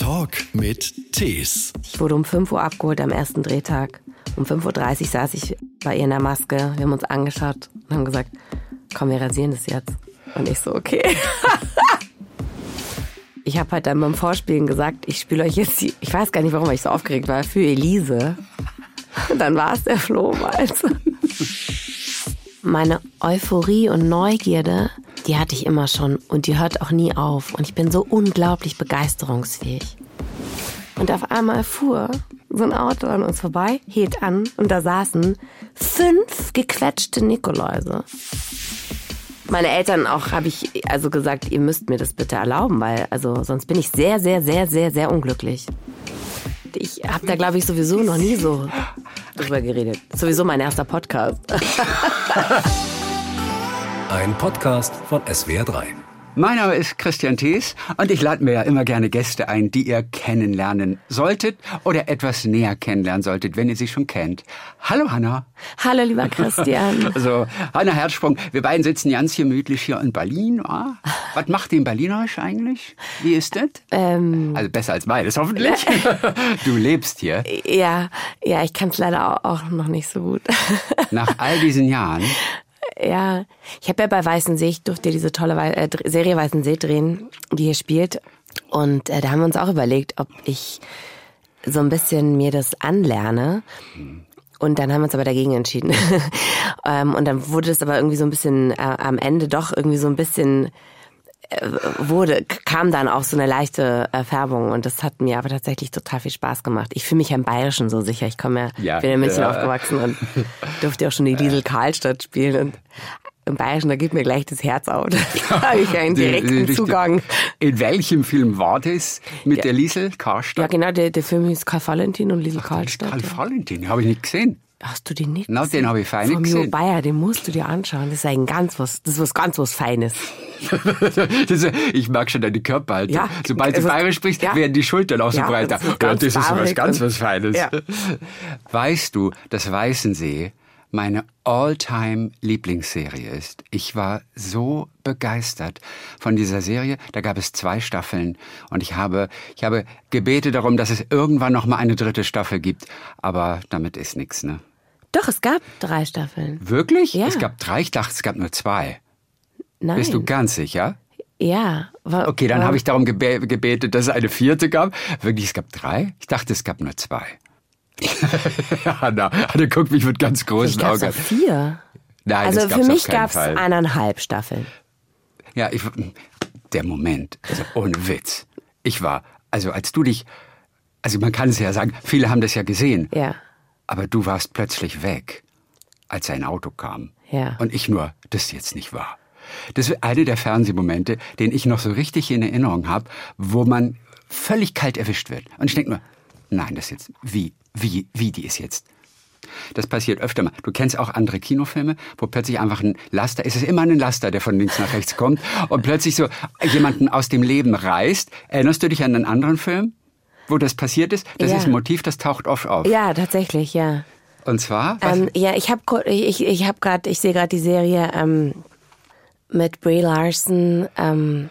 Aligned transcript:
Talk 0.00 0.30
mit 0.54 1.12
Tees. 1.12 1.74
Ich 1.82 2.00
wurde 2.00 2.14
um 2.14 2.24
5 2.24 2.50
Uhr 2.52 2.62
abgeholt 2.62 3.02
am 3.02 3.10
ersten 3.10 3.42
Drehtag. 3.42 4.00
Um 4.34 4.44
5.30 4.44 5.02
Uhr 5.02 5.06
saß 5.06 5.34
ich 5.34 5.54
bei 5.84 5.94
ihr 5.94 6.04
in 6.04 6.10
der 6.10 6.22
Maske. 6.22 6.72
Wir 6.74 6.84
haben 6.84 6.92
uns 6.92 7.04
angeschaut 7.04 7.68
und 7.86 7.94
haben 7.94 8.06
gesagt, 8.06 8.30
komm, 8.94 9.10
wir 9.10 9.20
rasieren 9.20 9.50
das 9.50 9.66
jetzt. 9.66 9.90
Und 10.34 10.48
ich 10.48 10.58
so, 10.58 10.74
okay. 10.74 11.02
ich 13.44 13.58
habe 13.58 13.72
halt 13.72 13.86
dann 13.86 14.00
beim 14.00 14.14
Vorspielen 14.14 14.66
gesagt, 14.66 15.04
ich 15.06 15.20
spiele 15.20 15.44
euch 15.44 15.56
jetzt 15.56 15.78
die, 15.82 15.92
ich 16.00 16.14
weiß 16.14 16.32
gar 16.32 16.40
nicht, 16.40 16.54
warum 16.54 16.70
ich 16.70 16.80
so 16.80 16.88
aufgeregt 16.88 17.28
war, 17.28 17.44
für 17.44 17.60
Elise. 17.60 18.38
Und 19.28 19.38
dann 19.38 19.54
war 19.54 19.74
es 19.74 19.84
der 19.84 19.98
Flohwalz. 19.98 20.82
Meine 22.62 23.02
Euphorie 23.20 23.90
und 23.90 24.08
Neugierde, 24.08 24.90
die 25.26 25.36
hatte 25.36 25.54
ich 25.54 25.66
immer 25.66 25.88
schon 25.88 26.16
und 26.28 26.46
die 26.46 26.58
hört 26.58 26.82
auch 26.82 26.90
nie 26.90 27.16
auf. 27.16 27.54
Und 27.54 27.66
ich 27.66 27.74
bin 27.74 27.90
so 27.90 28.06
unglaublich 28.08 28.78
begeisterungsfähig. 28.78 29.96
Und 30.96 31.10
auf 31.10 31.30
einmal 31.30 31.64
fuhr 31.64 32.10
so 32.50 32.64
ein 32.64 32.74
Auto 32.74 33.06
an 33.06 33.22
uns 33.22 33.40
vorbei, 33.40 33.80
hielt 33.86 34.22
an 34.22 34.44
und 34.56 34.70
da 34.70 34.82
saßen 34.82 35.36
fünf 35.74 36.52
gequetschte 36.52 37.24
Nikoläuse. 37.24 38.04
Meine 39.48 39.68
Eltern 39.68 40.06
auch 40.06 40.30
habe 40.30 40.48
ich 40.48 40.70
also 40.88 41.10
gesagt, 41.10 41.50
ihr 41.50 41.60
müsst 41.60 41.88
mir 41.88 41.96
das 41.96 42.12
bitte 42.12 42.36
erlauben, 42.36 42.80
weil 42.80 43.06
also 43.10 43.42
sonst 43.42 43.66
bin 43.66 43.78
ich 43.78 43.88
sehr, 43.88 44.20
sehr, 44.20 44.42
sehr, 44.42 44.66
sehr, 44.66 44.90
sehr 44.90 45.10
unglücklich. 45.10 45.66
Ich 46.74 47.00
habe 47.08 47.26
da 47.26 47.34
glaube 47.34 47.58
ich 47.58 47.66
sowieso 47.66 48.00
noch 48.02 48.16
nie 48.16 48.36
so 48.36 48.68
drüber 49.36 49.60
geredet. 49.60 49.98
Sowieso 50.14 50.44
mein 50.44 50.60
erster 50.60 50.84
Podcast. 50.84 51.40
Ein 54.10 54.36
Podcast 54.38 54.92
von 55.08 55.20
SWR3. 55.22 55.84
Mein 56.34 56.56
Name 56.56 56.74
ist 56.74 56.98
Christian 56.98 57.36
Thees 57.36 57.74
und 57.96 58.10
ich 58.10 58.22
lade 58.22 58.42
mir 58.42 58.52
ja 58.52 58.62
immer 58.62 58.84
gerne 58.84 59.08
Gäste 59.10 59.48
ein, 59.48 59.70
die 59.70 59.86
ihr 59.86 60.02
kennenlernen 60.02 60.98
solltet 61.08 61.58
oder 61.84 62.08
etwas 62.08 62.44
näher 62.44 62.76
kennenlernen 62.76 63.22
solltet, 63.22 63.56
wenn 63.56 63.68
ihr 63.68 63.76
sie 63.76 63.88
schon 63.88 64.06
kennt. 64.06 64.42
Hallo 64.80 65.10
Hanna. 65.10 65.46
Hallo 65.78 66.02
lieber 66.04 66.28
Christian. 66.28 67.10
Also 67.14 67.46
Hanna 67.74 67.92
Herzsprung, 67.92 68.36
wir 68.52 68.62
beiden 68.62 68.82
sitzen 68.82 69.10
ganz 69.10 69.36
gemütlich 69.36 69.82
hier 69.82 70.00
in 70.00 70.12
Berlin. 70.12 70.60
Ah. 70.64 70.94
Was 71.34 71.48
macht 71.48 71.72
den 71.72 71.84
Berlinerisch 71.84 72.38
eigentlich? 72.38 72.96
Wie 73.22 73.34
ist 73.34 73.54
das? 73.56 73.68
Ähm, 73.90 74.52
Also 74.56 74.70
besser 74.70 74.94
als 74.94 75.06
beides 75.06 75.36
hoffentlich. 75.36 75.84
Du 76.64 76.76
lebst 76.76 77.20
hier. 77.20 77.44
ja, 77.64 78.08
ja, 78.42 78.62
ich 78.62 78.72
kann 78.72 78.88
es 78.88 78.98
leider 78.98 79.44
auch 79.44 79.68
noch 79.70 79.88
nicht 79.88 80.08
so 80.08 80.20
gut. 80.20 80.42
Nach 81.10 81.32
all 81.38 81.58
diesen 81.60 81.86
Jahren. 81.88 82.24
Ja, 82.98 83.44
ich 83.80 83.88
habe 83.88 84.02
ja 84.02 84.06
bei 84.08 84.24
Weißen 84.24 84.56
See, 84.56 84.68
ich 84.68 84.82
durfte 84.82 85.10
diese 85.10 85.32
tolle 85.32 85.56
Wei- 85.56 85.72
äh, 85.72 85.88
Serie 86.04 86.36
Weißen 86.36 86.62
See 86.62 86.76
drehen, 86.76 87.28
die 87.52 87.64
hier 87.64 87.74
spielt. 87.74 88.20
Und 88.70 89.10
äh, 89.10 89.20
da 89.20 89.30
haben 89.30 89.40
wir 89.40 89.44
uns 89.46 89.56
auch 89.56 89.68
überlegt, 89.68 90.14
ob 90.20 90.28
ich 90.44 90.80
so 91.66 91.80
ein 91.80 91.88
bisschen 91.88 92.36
mir 92.36 92.50
das 92.50 92.80
anlerne. 92.80 93.62
Und 94.58 94.78
dann 94.78 94.92
haben 94.92 95.00
wir 95.00 95.04
uns 95.04 95.14
aber 95.14 95.24
dagegen 95.24 95.52
entschieden. 95.52 95.92
ähm, 96.84 97.14
und 97.14 97.24
dann 97.26 97.48
wurde 97.48 97.70
es 97.70 97.82
aber 97.82 97.96
irgendwie 97.96 98.16
so 98.16 98.24
ein 98.24 98.30
bisschen 98.30 98.72
äh, 98.72 98.76
am 98.76 99.18
Ende 99.18 99.48
doch 99.48 99.74
irgendwie 99.76 99.96
so 99.98 100.06
ein 100.06 100.16
bisschen 100.16 100.70
wurde, 101.98 102.44
kam 102.64 102.90
dann 102.92 103.08
auch 103.08 103.22
so 103.24 103.36
eine 103.36 103.46
leichte 103.46 104.08
äh, 104.12 104.24
Färbung 104.24 104.70
und 104.70 104.86
das 104.86 105.02
hat 105.02 105.20
mir 105.20 105.38
aber 105.38 105.48
tatsächlich 105.48 105.90
total 105.90 106.20
viel 106.20 106.30
Spaß 106.30 106.62
gemacht. 106.62 106.92
Ich 106.94 107.04
fühle 107.04 107.18
mich 107.18 107.30
ja 107.30 107.36
im 107.36 107.44
Bayerischen 107.44 107.90
so 107.90 108.00
sicher. 108.00 108.26
Ich 108.26 108.38
komme 108.38 108.60
ja, 108.60 108.82
Ja, 108.82 109.00
bin 109.00 109.10
in 109.10 109.20
München 109.20 109.40
ja. 109.42 109.50
aufgewachsen 109.50 109.98
und 109.98 110.16
durfte 110.80 111.08
auch 111.08 111.12
schon 111.12 111.26
die 111.26 111.34
Liesel 111.34 111.62
Karlstadt 111.62 112.22
spielen 112.22 112.60
und 112.68 112.74
im 113.46 113.56
Bayerischen, 113.56 113.88
da 113.88 113.96
geht 113.96 114.12
mir 114.12 114.22
gleich 114.22 114.46
das 114.46 114.62
Herz 114.62 114.86
auf. 114.88 115.08
Da 115.48 115.62
habe 115.62 115.80
ich 115.80 115.96
einen 115.98 116.14
direkten 116.14 116.72
Zugang. 116.72 117.20
In 117.58 117.80
welchem 117.80 118.22
Film 118.22 118.58
war 118.58 118.78
das 118.78 119.20
mit 119.44 119.58
Ja. 119.58 119.62
der 119.62 119.72
Liesel 119.72 120.04
Ja, 120.10 120.16
Karstadt? 120.16 120.70
genau, 120.70 120.92
der, 120.92 121.10
der 121.10 121.22
Film 121.24 121.48
hieß 121.48 121.64
Karl 121.66 121.80
Valentin 121.84 122.30
und 122.30 122.40
Liesel 122.42 122.60
Karlstadt. 122.60 123.10
Karl 123.10 123.20
ja. 123.22 123.36
Valentin, 123.38 123.88
habe 123.88 124.02
ich 124.02 124.06
nicht 124.08 124.22
gesehen. 124.22 124.60
Hast 124.82 125.10
du 125.10 125.14
den 125.14 125.32
nicht 125.34 125.50
Na, 125.50 125.62
gesehen? 125.64 125.80
den 125.82 125.88
habe 125.88 126.00
ich 126.00 126.08
fein 126.08 126.30
Jo 126.30 126.38
gesehen. 126.38 126.70
Bayer, 126.70 127.02
den 127.02 127.16
musst 127.16 127.46
du 127.46 127.52
dir 127.52 127.66
anschauen. 127.66 128.06
Das 128.06 128.20
ist 128.20 128.26
ein 128.26 128.46
ganz 128.46 128.78
was, 128.78 129.02
das 129.02 129.14
ist 129.14 129.20
was 129.20 129.34
ganz 129.34 129.58
was 129.58 129.72
Feines. 129.74 130.14
Das, 131.48 131.66
ich 131.94 132.10
mag 132.10 132.30
schon 132.30 132.42
deine 132.42 132.60
Körperhaltung. 132.60 133.14
Ja, 133.16 133.28
Sobald 133.46 133.72
du 133.72 133.76
also, 133.78 133.88
bayerisch 133.88 134.16
sprichst, 134.16 134.42
ja. 134.42 134.54
werden 134.54 134.74
die 134.74 134.82
Schultern 134.82 135.22
auch 135.22 135.32
so 135.32 135.38
Ja, 135.38 135.46
breiter. 135.46 135.78
das 135.78 135.82
ist 135.82 136.02
Ja, 136.02 136.14
das 136.14 136.22
ist 136.22 136.36
was 136.36 136.74
ganz 136.74 137.00
was 137.00 137.16
Feines. 137.16 137.56
Ja. 137.56 137.70
Weißt 138.70 139.14
du, 139.14 139.30
dass 139.48 139.70
Weißensee 139.70 140.52
meine 140.90 141.24
all-time 141.44 142.30
Lieblingsserie 142.40 143.30
ist. 143.30 143.64
Ich 143.70 143.94
war 143.96 144.22
so 144.34 144.88
begeistert 145.04 145.80
von 146.18 146.36
dieser 146.36 146.60
Serie. 146.62 146.98
Da 147.12 147.20
gab 147.20 147.38
es 147.38 147.52
zwei 147.52 147.80
Staffeln 147.80 148.36
und 148.70 148.82
ich 148.82 148.96
habe, 148.96 149.28
ich 149.56 149.64
habe 149.64 149.84
gebetet 150.10 150.54
darum, 150.56 150.76
dass 150.76 150.90
es 150.90 151.04
irgendwann 151.10 151.52
noch 151.52 151.64
mal 151.66 151.76
eine 151.76 151.96
dritte 151.96 152.24
Staffel 152.24 152.60
gibt. 152.60 152.86
Aber 153.18 153.60
damit 153.70 153.96
ist 153.96 154.16
nichts, 154.16 154.42
ne? 154.42 154.60
Doch, 155.12 155.28
es 155.28 155.40
gab 155.40 155.60
drei 155.80 156.04
Staffeln. 156.04 156.58
Wirklich? 156.68 157.14
Ja. 157.14 157.26
Es 157.26 157.38
gab 157.38 157.58
drei, 157.58 157.80
ich 157.80 157.90
dachte, 157.90 158.12
es 158.12 158.22
gab 158.22 158.36
nur 158.36 158.52
zwei. 158.52 159.00
Nein. 159.80 159.96
Bist 159.96 160.14
du 160.14 160.22
ganz 160.22 160.54
sicher? 160.54 160.96
Ja. 161.40 161.88
Wa- 162.04 162.26
Okay, 162.28 162.46
dann 162.48 162.62
habe 162.62 162.76
ich 162.76 162.84
darum 162.84 163.04
gebe 163.04 163.40
gebetet, 163.46 163.94
dass 163.94 164.02
es 164.02 164.08
eine 164.10 164.28
vierte 164.28 164.68
gab. 164.68 164.94
Wirklich, 165.22 165.46
es 165.46 165.54
gab 165.54 165.70
drei? 165.72 166.14
Ich 166.20 166.26
dachte, 166.26 166.52
es 166.52 166.64
gab 166.64 166.80
nur 166.80 166.96
zwei. 166.96 167.24
Hanna, 168.84 169.30
Hanna 169.32 169.66
guckt 169.66 169.90
mich 169.90 170.04
mit 170.04 170.18
ganz 170.18 170.42
Ich 170.42 170.46
großen 170.46 170.78
glaube, 170.78 170.94
Augen. 170.96 171.04
es 171.06 171.16
gab 171.16 171.24
vier. 171.24 171.78
Nein, 172.24 172.46
also 172.46 172.68
für 172.68 172.84
mich 172.84 173.06
gab 173.06 173.30
es 173.30 173.36
eineinhalb 173.36 174.20
Staffeln. 174.20 174.66
Ja, 175.54 175.70
ich, 175.72 175.82
der 176.72 176.84
Moment, 176.84 177.38
also 177.48 177.62
ohne 177.74 178.06
Witz. 178.06 178.46
Ich 178.82 179.02
war, 179.02 179.24
also 179.50 179.72
als 179.72 179.92
du 179.92 180.02
dich, 180.02 180.24
also 181.02 181.18
man 181.18 181.32
kann 181.32 181.48
es 181.48 181.58
ja 181.58 181.72
sagen, 181.72 181.92
viele 182.04 182.30
haben 182.30 182.40
das 182.40 182.54
ja 182.54 182.62
gesehen, 182.62 183.08
Ja. 183.14 183.34
Aber 183.90 184.06
du 184.06 184.24
warst 184.24 184.52
plötzlich 184.52 185.02
weg, 185.02 185.42
als 186.06 186.30
ein 186.30 186.44
Auto 186.44 186.70
kam. 186.70 187.10
Ja. 187.28 187.56
Und 187.58 187.74
ich 187.74 187.88
nur, 187.88 188.14
das 188.30 188.44
ist 188.44 188.52
jetzt 188.52 188.74
nicht 188.76 188.92
wahr. 188.92 189.18
Das 189.74 189.88
ist 189.88 190.04
eine 190.04 190.24
der 190.24 190.36
Fernsehmomente, 190.36 191.18
den 191.40 191.50
ich 191.50 191.66
noch 191.66 191.80
so 191.80 191.90
richtig 191.90 192.30
in 192.30 192.40
Erinnerung 192.42 192.86
habe, 192.86 193.10
wo 193.36 193.64
man 193.64 193.96
völlig 194.28 194.74
kalt 194.74 194.96
erwischt 194.96 195.28
wird. 195.28 195.46
Und 195.58 195.66
ich 195.66 195.74
denke 195.74 195.90
nur, 195.90 196.00
nein, 196.50 196.76
das 196.76 196.84
ist 196.84 196.90
jetzt, 196.90 197.12
wie, 197.22 197.52
wie, 197.74 198.06
wie 198.14 198.30
die 198.30 198.46
ist 198.46 198.58
jetzt. 198.58 198.86
Das 199.74 199.88
passiert 199.88 200.20
öfter 200.20 200.44
mal. 200.44 200.52
Du 200.62 200.70
kennst 200.70 200.96
auch 200.96 201.08
andere 201.08 201.40
Kinofilme, 201.40 201.96
wo 202.16 202.28
plötzlich 202.28 202.60
einfach 202.60 202.84
ein 202.84 202.96
Laster, 203.10 203.44
es 203.44 203.56
ist 203.56 203.64
immer 203.64 203.82
ein 203.82 203.98
Laster, 203.98 204.30
der 204.30 204.40
von 204.40 204.56
links 204.56 204.78
nach 204.78 204.92
rechts 204.92 205.16
kommt 205.16 205.40
und 205.68 205.82
plötzlich 205.82 206.14
so 206.14 206.28
jemanden 206.62 207.08
aus 207.08 207.28
dem 207.28 207.42
Leben 207.42 207.74
reißt. 207.74 208.30
Erinnerst 208.46 208.84
du 208.84 208.88
dich 208.88 209.02
an 209.02 209.16
einen 209.16 209.24
anderen 209.24 209.56
Film, 209.56 209.94
wo 210.50 210.58
das 210.58 210.74
passiert 210.74 211.12
ist? 211.12 211.26
Das 211.38 211.50
Ja. 211.50 211.56
ist 211.58 211.64
ein 211.66 211.70
Motiv, 211.70 212.02
das 212.02 212.18
taucht 212.18 212.46
oft 212.46 212.66
auf. 212.66 212.86
Ja, 212.86 213.14
tatsächlich, 213.14 213.74
ja. 213.74 214.04
Und 214.44 214.60
zwar, 214.60 214.98
Ähm, 215.02 215.28
ja, 215.34 215.54
ich 215.54 215.70
habe 215.70 215.82
ich, 216.06 216.44
ich 216.44 216.66
hab 216.66 216.80
gerade, 216.80 217.08
ich 217.10 217.20
sehe 217.20 217.32
gerade 217.32 217.48
die 217.48 217.58
Serie 217.58 218.10
ähm, 218.14 218.54
mit 219.50 219.80
Brie 219.80 220.00
Larson, 220.00 220.88
ähm, 220.96 221.50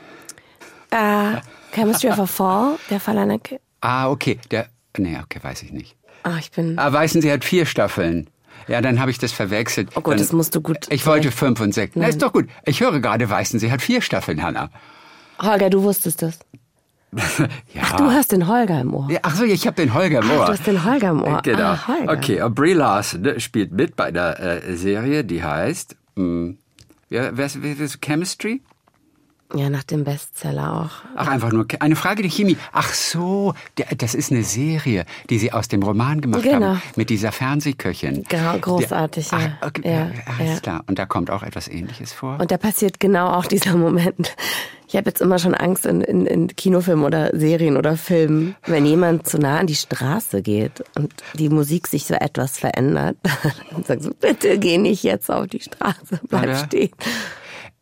äh, 0.92 1.36
Chemistry 1.74 2.10
of 2.10 2.20
a 2.20 2.26
Fall, 2.26 2.78
der 2.90 3.00
Fall 3.00 3.18
einer. 3.18 3.38
Ki- 3.40 3.60
ah, 3.82 4.10
okay, 4.10 4.40
der, 4.52 4.68
nee, 4.98 5.18
okay, 5.24 5.40
weiß 5.42 5.64
ich 5.64 5.72
nicht. 5.72 5.96
Ah, 6.24 6.38
ich 6.40 6.52
bin. 6.52 6.78
Ah, 6.80 6.92
Weißen 6.92 7.22
Sie 7.22 7.32
hat 7.32 7.46
vier 7.46 7.66
Staffeln. 7.66 8.30
Ja, 8.68 8.82
dann 8.82 9.00
habe 9.00 9.10
ich 9.12 9.18
das 9.20 9.32
verwechselt. 9.32 9.90
Oh 9.96 10.02
Gott, 10.02 10.14
dann, 10.14 10.20
das 10.20 10.32
musst 10.34 10.54
du 10.56 10.62
gut- 10.62 10.88
Ich 10.90 11.06
wollte 11.06 11.32
fünf 11.32 11.60
und 11.62 11.74
sechs. 11.74 11.94
Na, 11.96 12.08
ist 12.08 12.22
doch 12.22 12.34
gut. 12.34 12.48
Ich 12.66 12.82
höre 12.82 13.00
gerade, 13.00 13.30
Weißen 13.30 13.60
Sie 13.60 13.72
hat 13.72 13.82
vier 13.82 14.02
Staffeln, 14.02 14.42
Hanna. 14.44 14.70
Holger, 15.42 15.70
du 15.70 15.84
wusstest 15.84 16.22
das. 16.22 16.40
Ja. 17.74 17.82
Ach, 17.84 17.96
du 17.98 18.12
hast 18.12 18.32
den 18.32 18.48
Holger 18.48 18.82
im 18.82 18.94
Ohr. 18.94 19.08
Ja, 19.10 19.20
ach 19.24 19.36
so, 19.36 19.44
ich 19.44 19.66
habe 19.66 19.76
den 19.76 19.94
Holger 19.94 20.20
im 20.20 20.30
Ohr. 20.32 20.46
du 20.46 20.52
hast 20.52 20.66
den 20.68 20.84
Holger 20.84 21.10
im 21.10 21.24
Ohr. 21.24 21.42
Genau. 21.44 21.60
Ah, 21.64 21.88
Holger. 21.88 22.14
Okay, 22.14 22.42
und 22.42 22.56
Brie 22.56 22.74
Larson 22.74 23.22
ne, 23.22 23.40
spielt 23.40 23.72
mit 23.72 23.96
bei 23.96 24.06
einer 24.06 24.40
äh, 24.40 24.76
Serie, 24.76 25.24
die 25.24 25.44
heißt 25.44 25.96
mh, 26.16 26.54
ja, 27.10 27.32
wer 27.34 27.50
wer 27.56 27.80
ist 27.80 28.02
Chemistry? 28.02 28.62
Ja, 29.56 29.70
nach 29.72 29.84
dem 29.84 30.04
Bestseller 30.04 30.82
auch. 30.84 30.92
Ach, 31.16 31.28
einfach 31.28 31.52
nur 31.52 31.66
eine 31.80 31.96
Frage 31.96 32.22
der 32.22 32.30
Chemie. 32.30 32.56
Ach 32.72 32.94
so, 32.94 33.56
der, 33.78 33.88
das 33.98 34.14
ist 34.14 34.32
eine 34.32 34.44
Serie, 34.44 35.06
die 35.32 35.40
Sie 35.40 35.52
aus 35.52 35.68
dem 35.68 35.82
Roman 35.82 36.22
gemacht 36.22 36.44
Genau. 36.44 36.68
haben 36.68 36.82
mit 36.96 37.10
dieser 37.10 37.32
Fernsehköchin. 37.32 38.26
Genau, 38.30 38.58
großartig, 38.60 39.32
ja. 39.32 39.58
Ach, 39.60 39.68
okay, 39.68 39.82
Ja, 39.92 40.12
alles 40.38 40.54
ja. 40.56 40.60
klar. 40.60 40.84
Und 40.86 41.00
da 41.00 41.08
kommt 41.08 41.32
auch 41.32 41.42
etwas 41.42 41.68
Ähnliches 41.68 42.14
vor. 42.14 42.38
Und 42.40 42.52
da 42.52 42.58
passiert 42.58 43.00
genau 43.00 43.30
auch 43.32 43.46
dieser 43.48 43.76
Moment. 43.76 44.36
Ich 44.88 44.96
habe 44.96 45.08
jetzt 45.10 45.22
immer 45.22 45.40
schon 45.40 45.54
Angst 45.56 45.86
in, 45.88 46.02
in, 46.02 46.26
in 46.28 46.56
Kinofilmen 46.56 47.04
oder 47.06 47.36
Serien 47.36 47.76
oder 47.78 47.96
Filmen, 47.98 48.56
wenn 48.66 48.86
jemand 48.86 49.28
zu 49.28 49.38
nah 49.40 49.58
an 49.60 49.68
die 49.68 49.76
Straße 49.76 50.42
geht 50.44 50.84
und 50.96 51.12
die 51.36 51.50
Musik 51.50 51.88
sich 51.88 52.06
so 52.06 52.14
etwas 52.16 52.58
verändert. 52.60 53.18
Dann 53.72 53.84
sagst 53.84 54.06
du, 54.08 54.14
bitte 54.14 54.58
geh 54.60 54.78
nicht 54.78 55.04
jetzt 55.04 55.30
auf 55.32 55.48
die 55.48 55.60
Straße, 55.62 56.20
bleib 56.28 56.44
Oder? 56.44 56.56
stehen. 56.66 56.90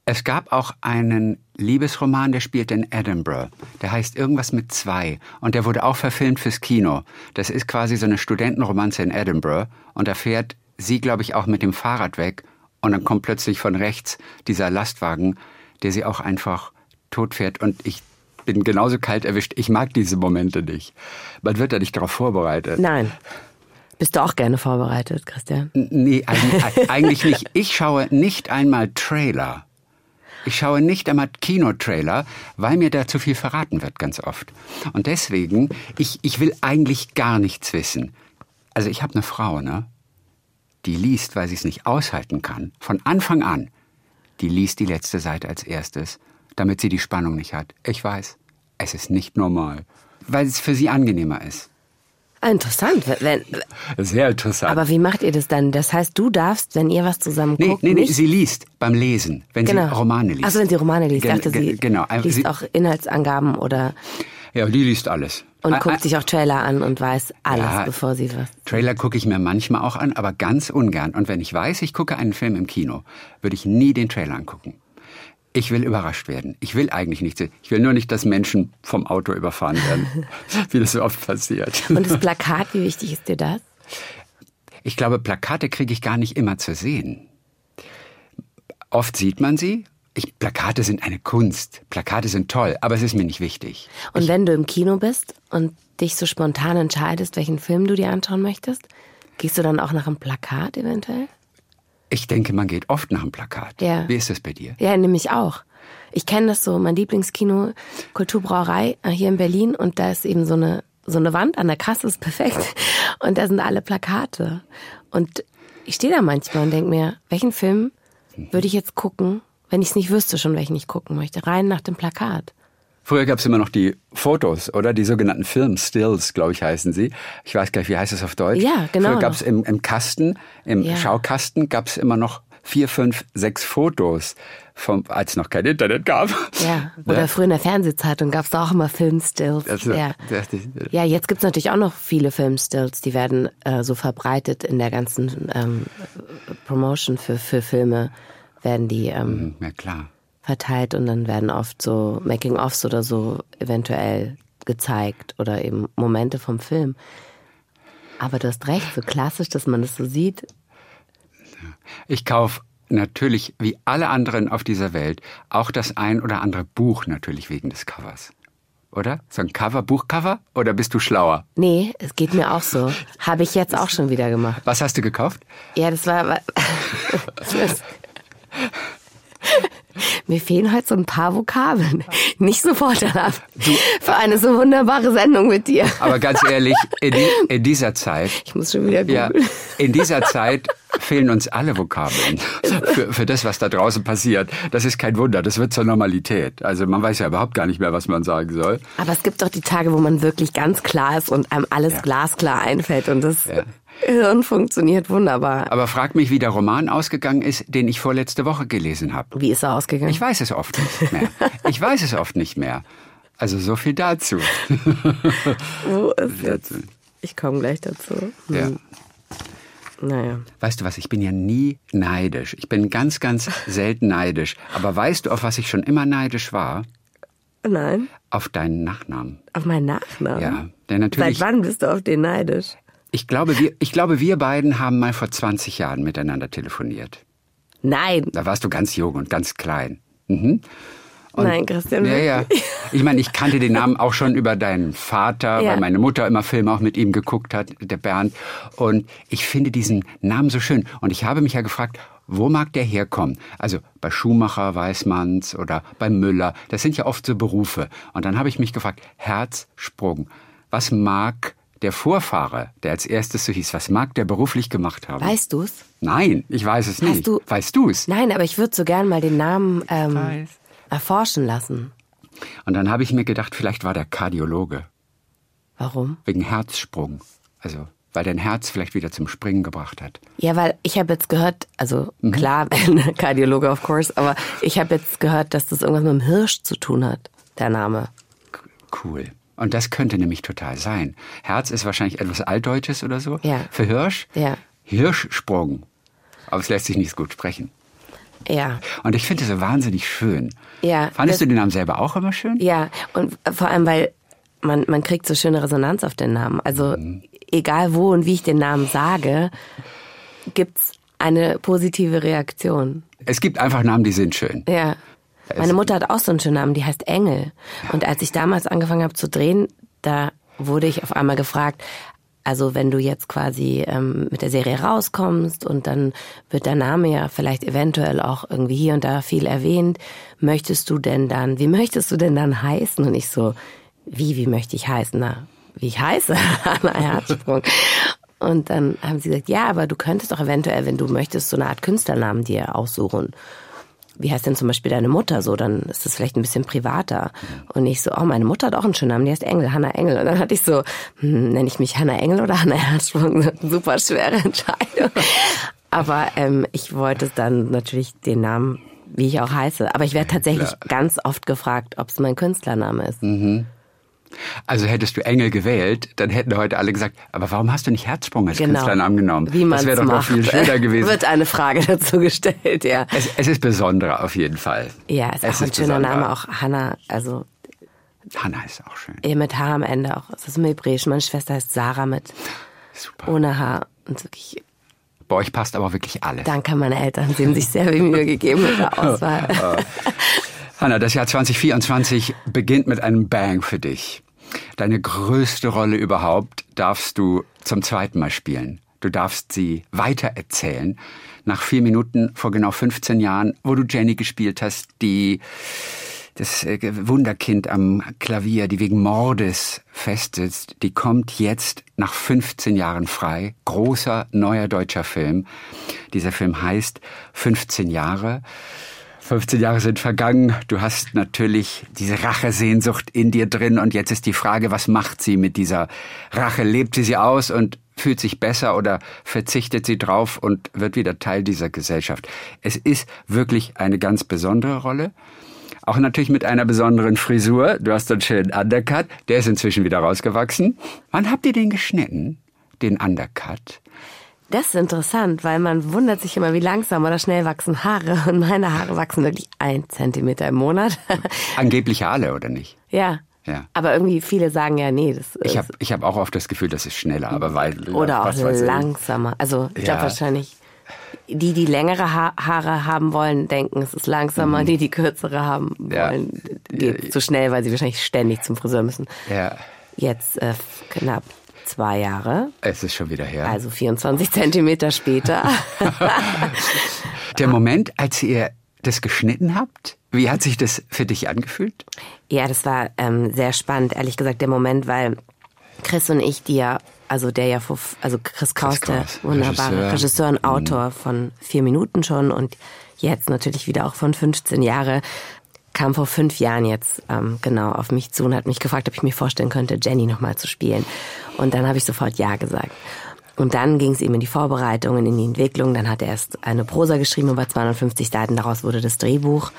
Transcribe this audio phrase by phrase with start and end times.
[0.09, 3.49] Es gab auch einen Liebesroman, der spielt in Edinburgh.
[3.81, 5.19] Der heißt irgendwas mit zwei.
[5.41, 7.01] Und der wurde auch verfilmt fürs Kino.
[7.33, 9.69] Das ist quasi so eine Studentenromanze in Edinburgh.
[9.95, 12.45] Und da fährt sie, glaube ich, auch mit dem Fahrrad weg.
[12.79, 14.17] Und dann kommt plötzlich von rechts
[14.47, 15.35] dieser Lastwagen,
[15.83, 16.71] der sie auch einfach
[17.11, 17.59] tot fährt.
[17.59, 18.01] Und ich
[18.45, 19.55] bin genauso kalt erwischt.
[19.57, 20.93] Ich mag diese Momente nicht.
[21.41, 22.79] Man wird da nicht darauf vorbereitet.
[22.79, 23.11] Nein.
[23.99, 25.69] Bist du auch gerne vorbereitet, Christian?
[25.73, 27.49] Nee, eigentlich, eigentlich nicht.
[27.51, 29.66] Ich schaue nicht einmal Trailer.
[30.47, 34.53] Ich schaue nicht einmal Kinotrailer, weil mir da zu viel verraten wird, ganz oft.
[34.93, 35.67] Und deswegen,
[35.97, 38.13] ich, ich will eigentlich gar nichts wissen.
[38.73, 39.87] Also ich habe eine Frau, ne?
[40.85, 42.71] Die liest, weil sie es nicht aushalten kann.
[42.79, 43.69] Von Anfang an.
[44.39, 46.17] Die liest die letzte Seite als erstes,
[46.55, 47.75] damit sie die Spannung nicht hat.
[47.85, 48.37] Ich weiß,
[48.77, 49.83] es ist nicht normal.
[50.29, 51.69] Weil es für sie angenehmer ist.
[52.41, 53.05] Ah, interessant.
[53.19, 53.43] Wenn,
[53.97, 54.71] Sehr interessant.
[54.71, 55.71] aber wie macht ihr das dann?
[55.71, 58.93] Das heißt, du darfst, wenn ihr was zusammen nee, guckt, nee, nee, sie liest beim
[58.93, 59.87] Lesen, wenn genau.
[59.89, 60.45] sie Romane liest.
[60.45, 62.05] Also wenn sie Romane liest, dachte sie genau.
[62.21, 63.93] liest Sie- auch Inhaltsangaben oder
[64.53, 65.45] Ja, die liest alles.
[65.63, 67.83] und Ah, guckt ah, sich auch Trailer an und weiß alles, Ja.
[67.85, 68.47] bevor sie was.
[68.65, 71.15] Trailer gucke ich mir manchmal auch an, aber ganz ungern.
[71.15, 73.03] Und wenn ich weiß, ich gucke einen Film im Kino,
[73.41, 74.75] würde ich nie den Trailer angucken.
[75.57, 76.55] Ich will überrascht werden.
[76.59, 77.41] Ich will eigentlich nichts.
[77.63, 80.27] Ich will nur nicht, dass Menschen vom Auto überfahren werden,
[80.69, 81.89] wie das so oft passiert.
[81.89, 83.59] Und das Plakat, wie wichtig ist dir das?
[84.83, 87.27] Ich glaube, Plakate kriege ich gar nicht immer zu sehen.
[88.91, 89.85] Oft sieht man sie.
[90.13, 91.81] Ich, Plakate sind eine Kunst.
[91.89, 93.89] Plakate sind toll, aber es ist mir nicht wichtig.
[94.13, 98.11] Und wenn du im Kino bist und dich so spontan entscheidest, welchen Film du dir
[98.11, 98.87] anschauen möchtest,
[99.39, 101.27] gehst du dann auch nach einem Plakat eventuell?
[102.09, 103.81] Ich denke, man geht oft nach dem Plakat.
[103.81, 104.07] Ja.
[104.07, 104.75] Wie ist das bei dir?
[104.79, 105.63] Ja, nämlich auch.
[106.11, 107.73] Ich kenne das so, mein Lieblingskino,
[108.13, 111.67] Kulturbrauerei äh, hier in Berlin und da ist eben so eine, so eine Wand an
[111.67, 112.57] der Kasse, ist perfekt.
[113.19, 114.61] Und da sind alle Plakate.
[115.09, 115.43] Und
[115.85, 117.91] ich stehe da manchmal und denke mir, welchen Film
[118.51, 121.47] würde ich jetzt gucken, wenn ich es nicht wüsste schon, welchen ich gucken möchte?
[121.47, 122.53] Rein nach dem Plakat.
[123.07, 124.93] Früher gab es immer noch die Fotos, oder?
[124.93, 127.11] Die sogenannten Film-Stills, glaube ich, heißen sie.
[127.45, 128.61] Ich weiß gar nicht, wie heißt es auf Deutsch?
[128.61, 130.97] Ja, genau Früher gab es im, im Kasten, im Ja.
[130.97, 134.35] Schaukasten gab es immer noch vier, fünf, sechs Fotos,
[134.75, 136.31] vom, als noch kein Internet gab.
[136.61, 136.91] Ja.
[137.05, 139.69] Oder früher in der Fernsehzeitung gab es da auch immer Filmstills.
[139.69, 140.11] Also, ja.
[140.29, 140.59] das- das-
[140.91, 144.91] Ja, jetzt gibt's natürlich auch noch viele Filmstills, die werden äh, so verbreitet in der
[144.91, 145.85] ganzen ähm,
[146.65, 148.11] Promotion für, für Filme,
[148.63, 150.09] werden die ähm, Ja, klar.
[150.47, 156.59] Verteilt und dann werden oft so Making-ofs oder so eventuell gezeigt oder eben Momente vom
[156.59, 156.95] Film.
[158.17, 160.47] Aber du hast recht, so klassisch, dass man das so sieht.
[162.07, 167.07] Ich kaufe natürlich, wie alle anderen auf dieser Welt, auch das ein oder andere Buch
[167.07, 168.31] natürlich wegen des Covers.
[168.89, 169.19] Oder?
[169.29, 170.39] So ein Cover, Buchcover?
[170.55, 171.45] Oder bist du schlauer?
[171.57, 172.93] Nee, es geht mir auch so.
[173.19, 174.61] Habe ich jetzt auch schon wieder gemacht.
[174.63, 175.45] Was hast du gekauft?
[175.75, 176.39] Ja, das war.
[177.37, 177.83] Das,
[180.27, 182.03] mir fehlen heute so ein paar Vokabeln.
[182.39, 183.41] Nicht so vorteilhaft.
[184.01, 185.85] Für eine so wunderbare Sendung mit dir.
[185.99, 187.13] Aber ganz ehrlich, in,
[187.49, 189.47] in dieser Zeit Ich muss schon wieder Ja, googeln.
[189.77, 190.67] in dieser Zeit
[190.99, 192.39] fehlen uns alle Vokabeln
[192.93, 194.49] für, für das, was da draußen passiert.
[194.71, 196.63] Das ist kein Wunder, das wird zur Normalität.
[196.63, 198.79] Also man weiß ja überhaupt gar nicht mehr, was man sagen soll.
[198.97, 201.93] Aber es gibt doch die Tage, wo man wirklich ganz klar ist und einem alles
[201.93, 202.01] Ja.
[202.01, 203.63] glasklar einfällt und das Ja.
[204.01, 205.71] Hirn funktioniert wunderbar.
[205.71, 209.41] Aber frag mich, wie der Roman ausgegangen ist, den ich vorletzte Woche gelesen habe.
[209.41, 210.11] Wie ist er ausgegangen?
[210.11, 211.29] Ich weiß es oft nicht mehr.
[211.69, 212.83] Ich weiß es oft nicht mehr.
[213.37, 214.37] Also so viel dazu.
[215.87, 216.73] wo ist jetzt?
[217.21, 218.13] Ich komme gleich dazu.
[218.47, 218.55] Hm.
[218.55, 218.69] Ja.
[220.01, 220.39] Naja.
[220.59, 222.55] Weißt du was, ich bin ja nie neidisch.
[222.59, 224.55] Ich bin ganz, ganz selten neidisch.
[224.75, 226.83] Aber weißt du, auf was ich schon immer neidisch war?
[227.67, 229.39] Nein, Auf deinen Nachnamen.
[229.53, 230.41] auf meinen Nachnamen.
[230.41, 231.37] Ja, denn natürlich.
[231.37, 232.75] Seit wann bist du auf den neidisch?
[233.11, 237.19] Ich glaube, wir, ich glaube, wir beiden haben mal vor 20 Jahren miteinander telefoniert.
[237.81, 238.25] Nein.
[238.31, 239.99] Da warst du ganz jung und ganz klein.
[240.27, 240.61] Mhm.
[241.35, 242.03] Nein, Christian.
[242.05, 242.45] Ja, ja.
[242.91, 245.71] Ich meine, ich kannte den Namen auch schon über deinen Vater, Ja.
[245.71, 248.33] weil meine Mutter immer Filme auch mit ihm geguckt hat, der Bernd.
[248.75, 250.85] Und ich finde diesen Namen so schön.
[250.99, 253.37] Und ich habe mich ja gefragt, wo mag der herkommen?
[253.59, 256.55] Also bei Schumacher weiß man's oder bei Müller.
[256.69, 257.87] Das sind ja oft so Berufe.
[258.13, 260.27] Und dann habe ich mich gefragt, Herzsprung.
[260.71, 265.23] Was mag der Vorfahre, der als erstes so hieß, was mag der beruflich gemacht haben?
[265.25, 265.71] Weißt du's?
[266.01, 267.25] Nein, ich weiß es nicht.
[267.27, 268.07] du- weißt du's?
[268.07, 270.47] Nein, aber ich würde so gern mal den Namen ähm,
[270.89, 271.91] erforschen lassen.
[272.65, 274.85] Und dann habe ich mir gedacht, vielleicht war der Kardiologe.
[275.77, 276.17] Warum?
[276.25, 277.21] Wegen Herzsprung.
[277.59, 280.19] Also, weil dein Herz vielleicht wieder zum Springen gebracht hat.
[280.37, 282.31] Ja, weil ich habe jetzt gehört, also Mhm.
[282.31, 282.67] klar,
[283.17, 286.75] Kardiologe of course, aber ich habe jetzt gehört, dass das irgendwas mit dem Hirsch zu
[286.75, 287.29] tun hat,
[287.59, 288.09] der Name.
[289.03, 289.31] Cool.
[289.57, 291.15] Und das könnte nämlich total sein.
[291.43, 293.39] Herz ist wahrscheinlich etwas Altdeutsches oder so.
[293.43, 293.65] Ja.
[293.71, 294.27] Für Hirsch?
[294.35, 294.57] Ja.
[294.83, 295.83] Hirschsprung.
[296.49, 297.71] Aber es lässt sich nicht so gut sprechen.
[298.47, 300.51] Ja, Und ich finde es so wahnsinnig schön.
[300.81, 302.57] Ja, Fandest du den Namen selber auch immer schön?
[302.61, 304.13] ja, und vor allem, weil
[304.61, 306.61] man, man kriegt so schöne Resonanz auf den Namen.
[306.63, 307.23] Also Mhm.
[307.51, 309.49] egal wo und wie ich den Namen sage,
[310.53, 313.03] gibt's eine positive Reaktion.
[313.25, 314.63] Es gibt einfach Namen, die sind schön.
[314.69, 314.95] Ja.
[315.55, 317.51] Meine Mutter hat auch so einen schönen Namen, die heißt Engel.
[317.93, 319.67] Und als ich damals angefangen habe zu drehen,
[320.01, 321.83] da wurde ich auf einmal gefragt,
[322.43, 326.13] also wenn du jetzt quasi ähm, mit der Serie rauskommst und dann
[326.49, 329.97] wird der Name ja vielleicht eventuell auch irgendwie hier und da viel erwähnt,
[330.39, 333.05] möchtest du denn dann, wie möchtest du denn dann heißen?
[333.05, 333.53] Und ich so,
[334.05, 335.19] wie, wie möchte ich heißen?
[335.19, 337.63] Na, wie ich heiße, Anna Herzsprung.
[338.39, 341.57] Und dann haben sie gesagt, ja, aber du könntest doch eventuell, wenn du möchtest, so
[341.57, 343.31] eine Art Künstlernamen dir aussuchen.
[344.19, 345.55] Wie heißt denn zum Beispiel deine Mutter so?
[345.55, 347.31] Dann ist das vielleicht ein bisschen privater.
[347.73, 349.91] Und ich so, oh, meine Mutter hat auch einen schönen Namen, die heißt Engel, Hanna
[349.91, 350.17] Engel.
[350.17, 350.83] Und dann hatte ich so,
[351.19, 353.47] hm, nenne ich mich Hanna Engel oder Hanna Herzsprung?
[353.61, 355.11] Super schwere Entscheidung.
[355.91, 359.93] Aber ähm, ich wollte dann natürlich den Namen, wie ich auch heiße.
[359.93, 360.79] Aber ich werde tatsächlich Klar.
[360.87, 363.23] ganz oft gefragt, ob es mein Künstlername ist.
[363.23, 363.65] Mhm.
[364.65, 368.05] Also hättest du Engel gewählt, dann hätten heute alle gesagt, aber warum hast du nicht
[368.07, 368.73] Herzsprung als genau.
[368.73, 369.53] Künstlernamen genommen?
[369.53, 371.07] Wie das wäre doch noch viel schöner gewesen.
[371.07, 373.07] Wird eine Frage dazu gestellt, ja.
[373.15, 374.89] Es, es ist besonderer auf jeden Fall.
[375.09, 376.15] Ja, es, es ist auch ein schöner besonderer.
[376.15, 377.45] Name, auch Hanna, also.
[378.35, 379.15] Hanna ist auch schön.
[379.23, 380.29] Ja, mit H am Ende auch.
[380.35, 381.09] Es ist im Hebräischen.
[381.11, 382.33] Meine Schwester heißt Sarah mit.
[382.93, 383.31] Super.
[383.31, 383.85] Ohne H.
[384.07, 384.63] Und wirklich.
[385.27, 386.45] Bei euch passt aber wirklich alles.
[386.45, 387.33] Danke, meine Eltern.
[387.35, 389.47] Sie haben sich sehr viel Mühe gegeben mit der Auswahl.
[390.79, 394.21] Hanna, das Jahr 2024 beginnt mit einem Bang für dich.
[394.75, 398.79] Deine größte Rolle überhaupt darfst du zum zweiten Mal spielen.
[398.99, 400.99] Du darfst sie weitererzählen.
[401.45, 405.39] Nach vier Minuten vor genau 15 Jahren, wo du Jenny gespielt hast, die
[406.35, 413.07] das äh, Wunderkind am Klavier, die wegen Mordes festsitzt, die kommt jetzt nach 15 Jahren
[413.07, 413.55] frei.
[413.65, 415.47] Großer neuer deutscher Film.
[416.13, 417.01] Dieser Film heißt
[417.33, 418.43] 15 Jahre.
[419.27, 420.55] 15 Jahre sind vergangen.
[420.69, 423.77] Du hast natürlich diese Rachesehnsucht in dir drin.
[423.77, 425.89] Und jetzt ist die Frage, was macht sie mit dieser
[426.31, 426.63] Rache?
[426.63, 431.19] Lebt sie sie aus und fühlt sich besser oder verzichtet sie drauf und wird wieder
[431.19, 432.29] Teil dieser Gesellschaft?
[432.61, 435.11] Es ist wirklich eine ganz besondere Rolle.
[435.81, 437.79] Auch natürlich mit einer besonderen Frisur.
[437.81, 439.07] Du hast einen schönen Undercut.
[439.27, 440.77] Der ist inzwischen wieder rausgewachsen.
[441.11, 442.37] Wann habt ihr den geschnitten?
[442.81, 443.81] Den Undercut?
[444.49, 448.23] Das ist interessant, weil man wundert sich immer, wie langsam oder schnell wachsen Haare.
[448.29, 450.97] Und meine Haare wachsen wirklich ein Zentimeter im Monat.
[451.57, 452.77] Angeblich alle, oder nicht?
[452.89, 453.19] Ja.
[453.45, 453.65] Ja.
[453.73, 456.67] Aber irgendwie viele sagen ja, nee, das Ich habe ich hab auch oft das Gefühl,
[456.67, 457.89] das ist schneller, aber weil.
[457.93, 459.35] Oder auch langsamer.
[459.37, 459.93] Also ich ja.
[459.93, 460.57] glaube wahrscheinlich,
[461.29, 464.63] die, die längere ha Haare haben wollen, denken, es ist langsamer.
[464.63, 464.65] Mhm.
[464.65, 466.77] Die, die kürzere haben wollen, ja.
[466.77, 469.05] geht zu schnell, weil sie wahrscheinlich ständig zum Friseur müssen.
[469.29, 469.55] Ja.
[469.95, 470.53] Jetzt äh,
[470.89, 471.23] knapp
[471.77, 472.49] zwei Jahre.
[472.61, 473.47] Es ist schon wieder her.
[473.47, 475.47] Also 24 Zentimeter später.
[477.37, 478.49] Der Moment, als ihr
[478.81, 481.85] das geschnitten habt, wie hat sich das für dich angefühlt?
[482.31, 485.17] Ja, das war ähm, sehr spannend, ehrlich gesagt, der Moment, weil
[485.83, 487.61] Chris und ich, die ja, also der ja,
[488.01, 490.91] also Chris Kraus, der wunderbare Regisseur, Regisseur und Autor mhm.
[490.91, 492.57] von vier Minuten schon und
[492.97, 495.01] jetzt natürlich wieder auch von 15 Jahre,
[495.77, 498.95] kam vor fünf Jahren jetzt ähm, genau auf mich zu und hat mich gefragt, ob
[498.95, 500.83] ich mir vorstellen könnte, Jenny nochmal zu spielen.
[501.37, 502.71] Und dann habe ich sofort Ja gesagt.
[503.35, 505.75] Und dann ging es eben in die Vorbereitungen, in die Entwicklung.
[505.75, 508.35] Dann hat er erst eine Prosa geschrieben über 250 Seiten.
[508.35, 509.51] Daraus wurde das Drehbuch.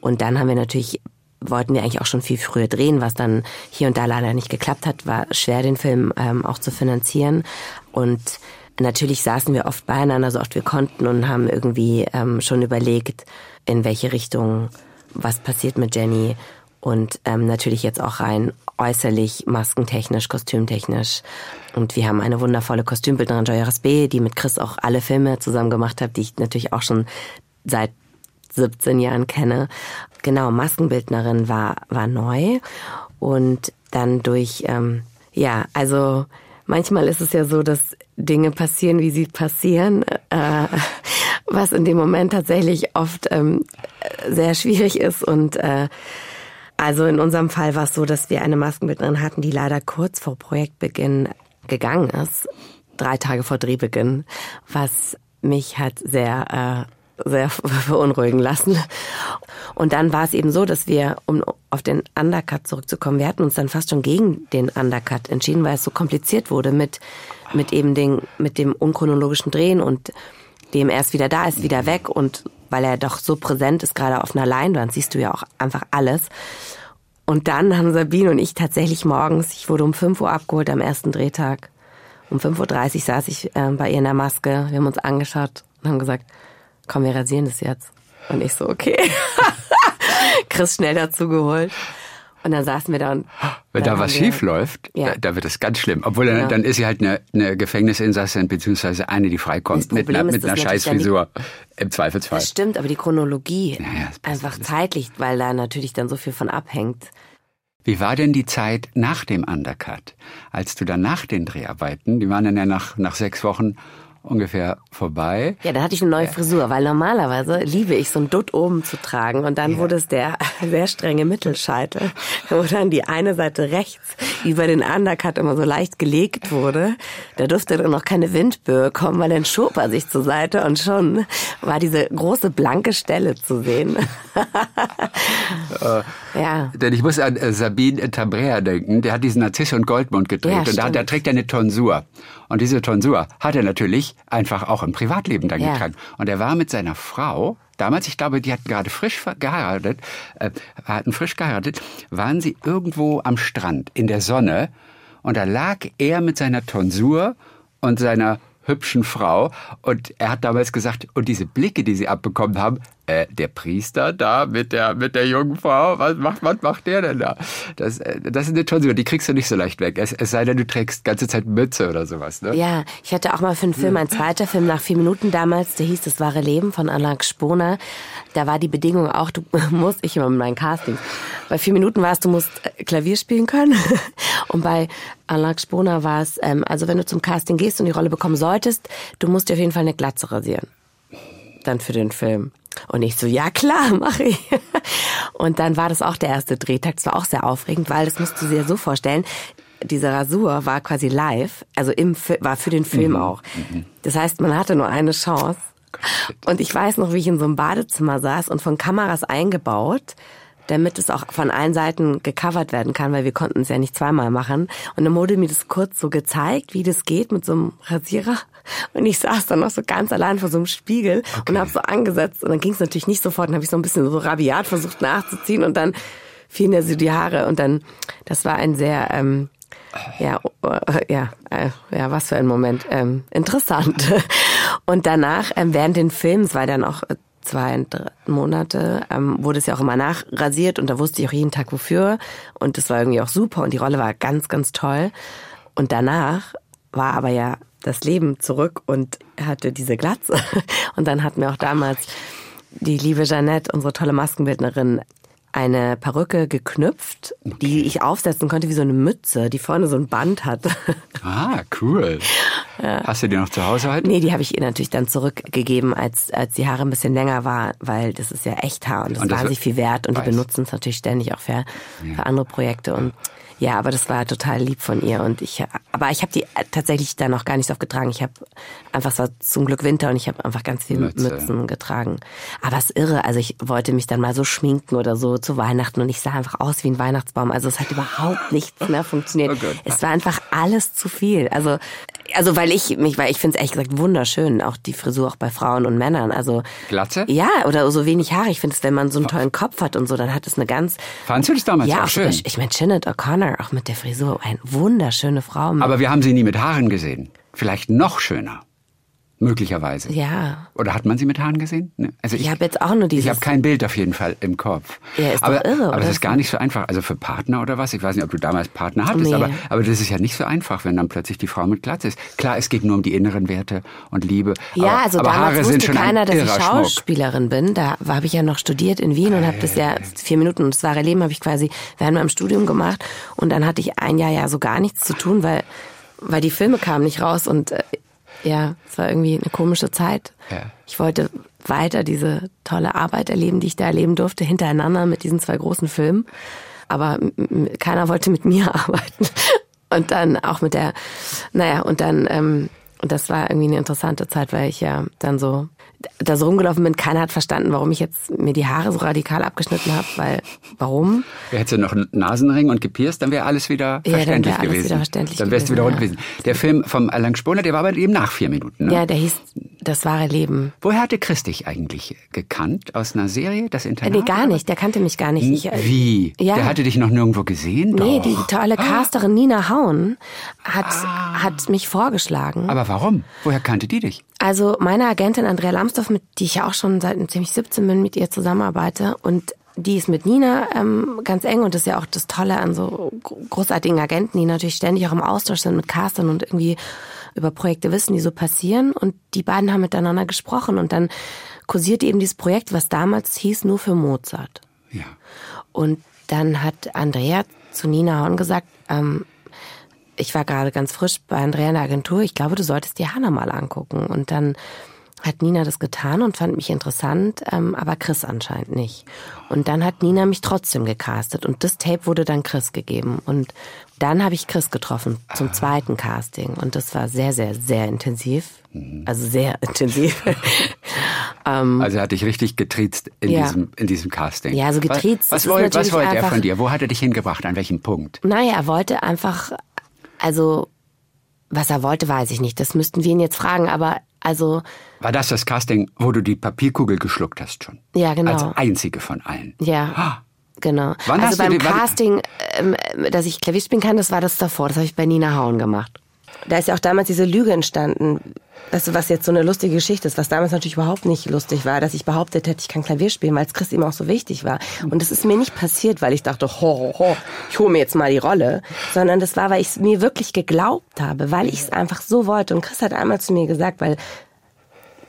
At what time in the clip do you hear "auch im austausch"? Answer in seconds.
395.06-395.60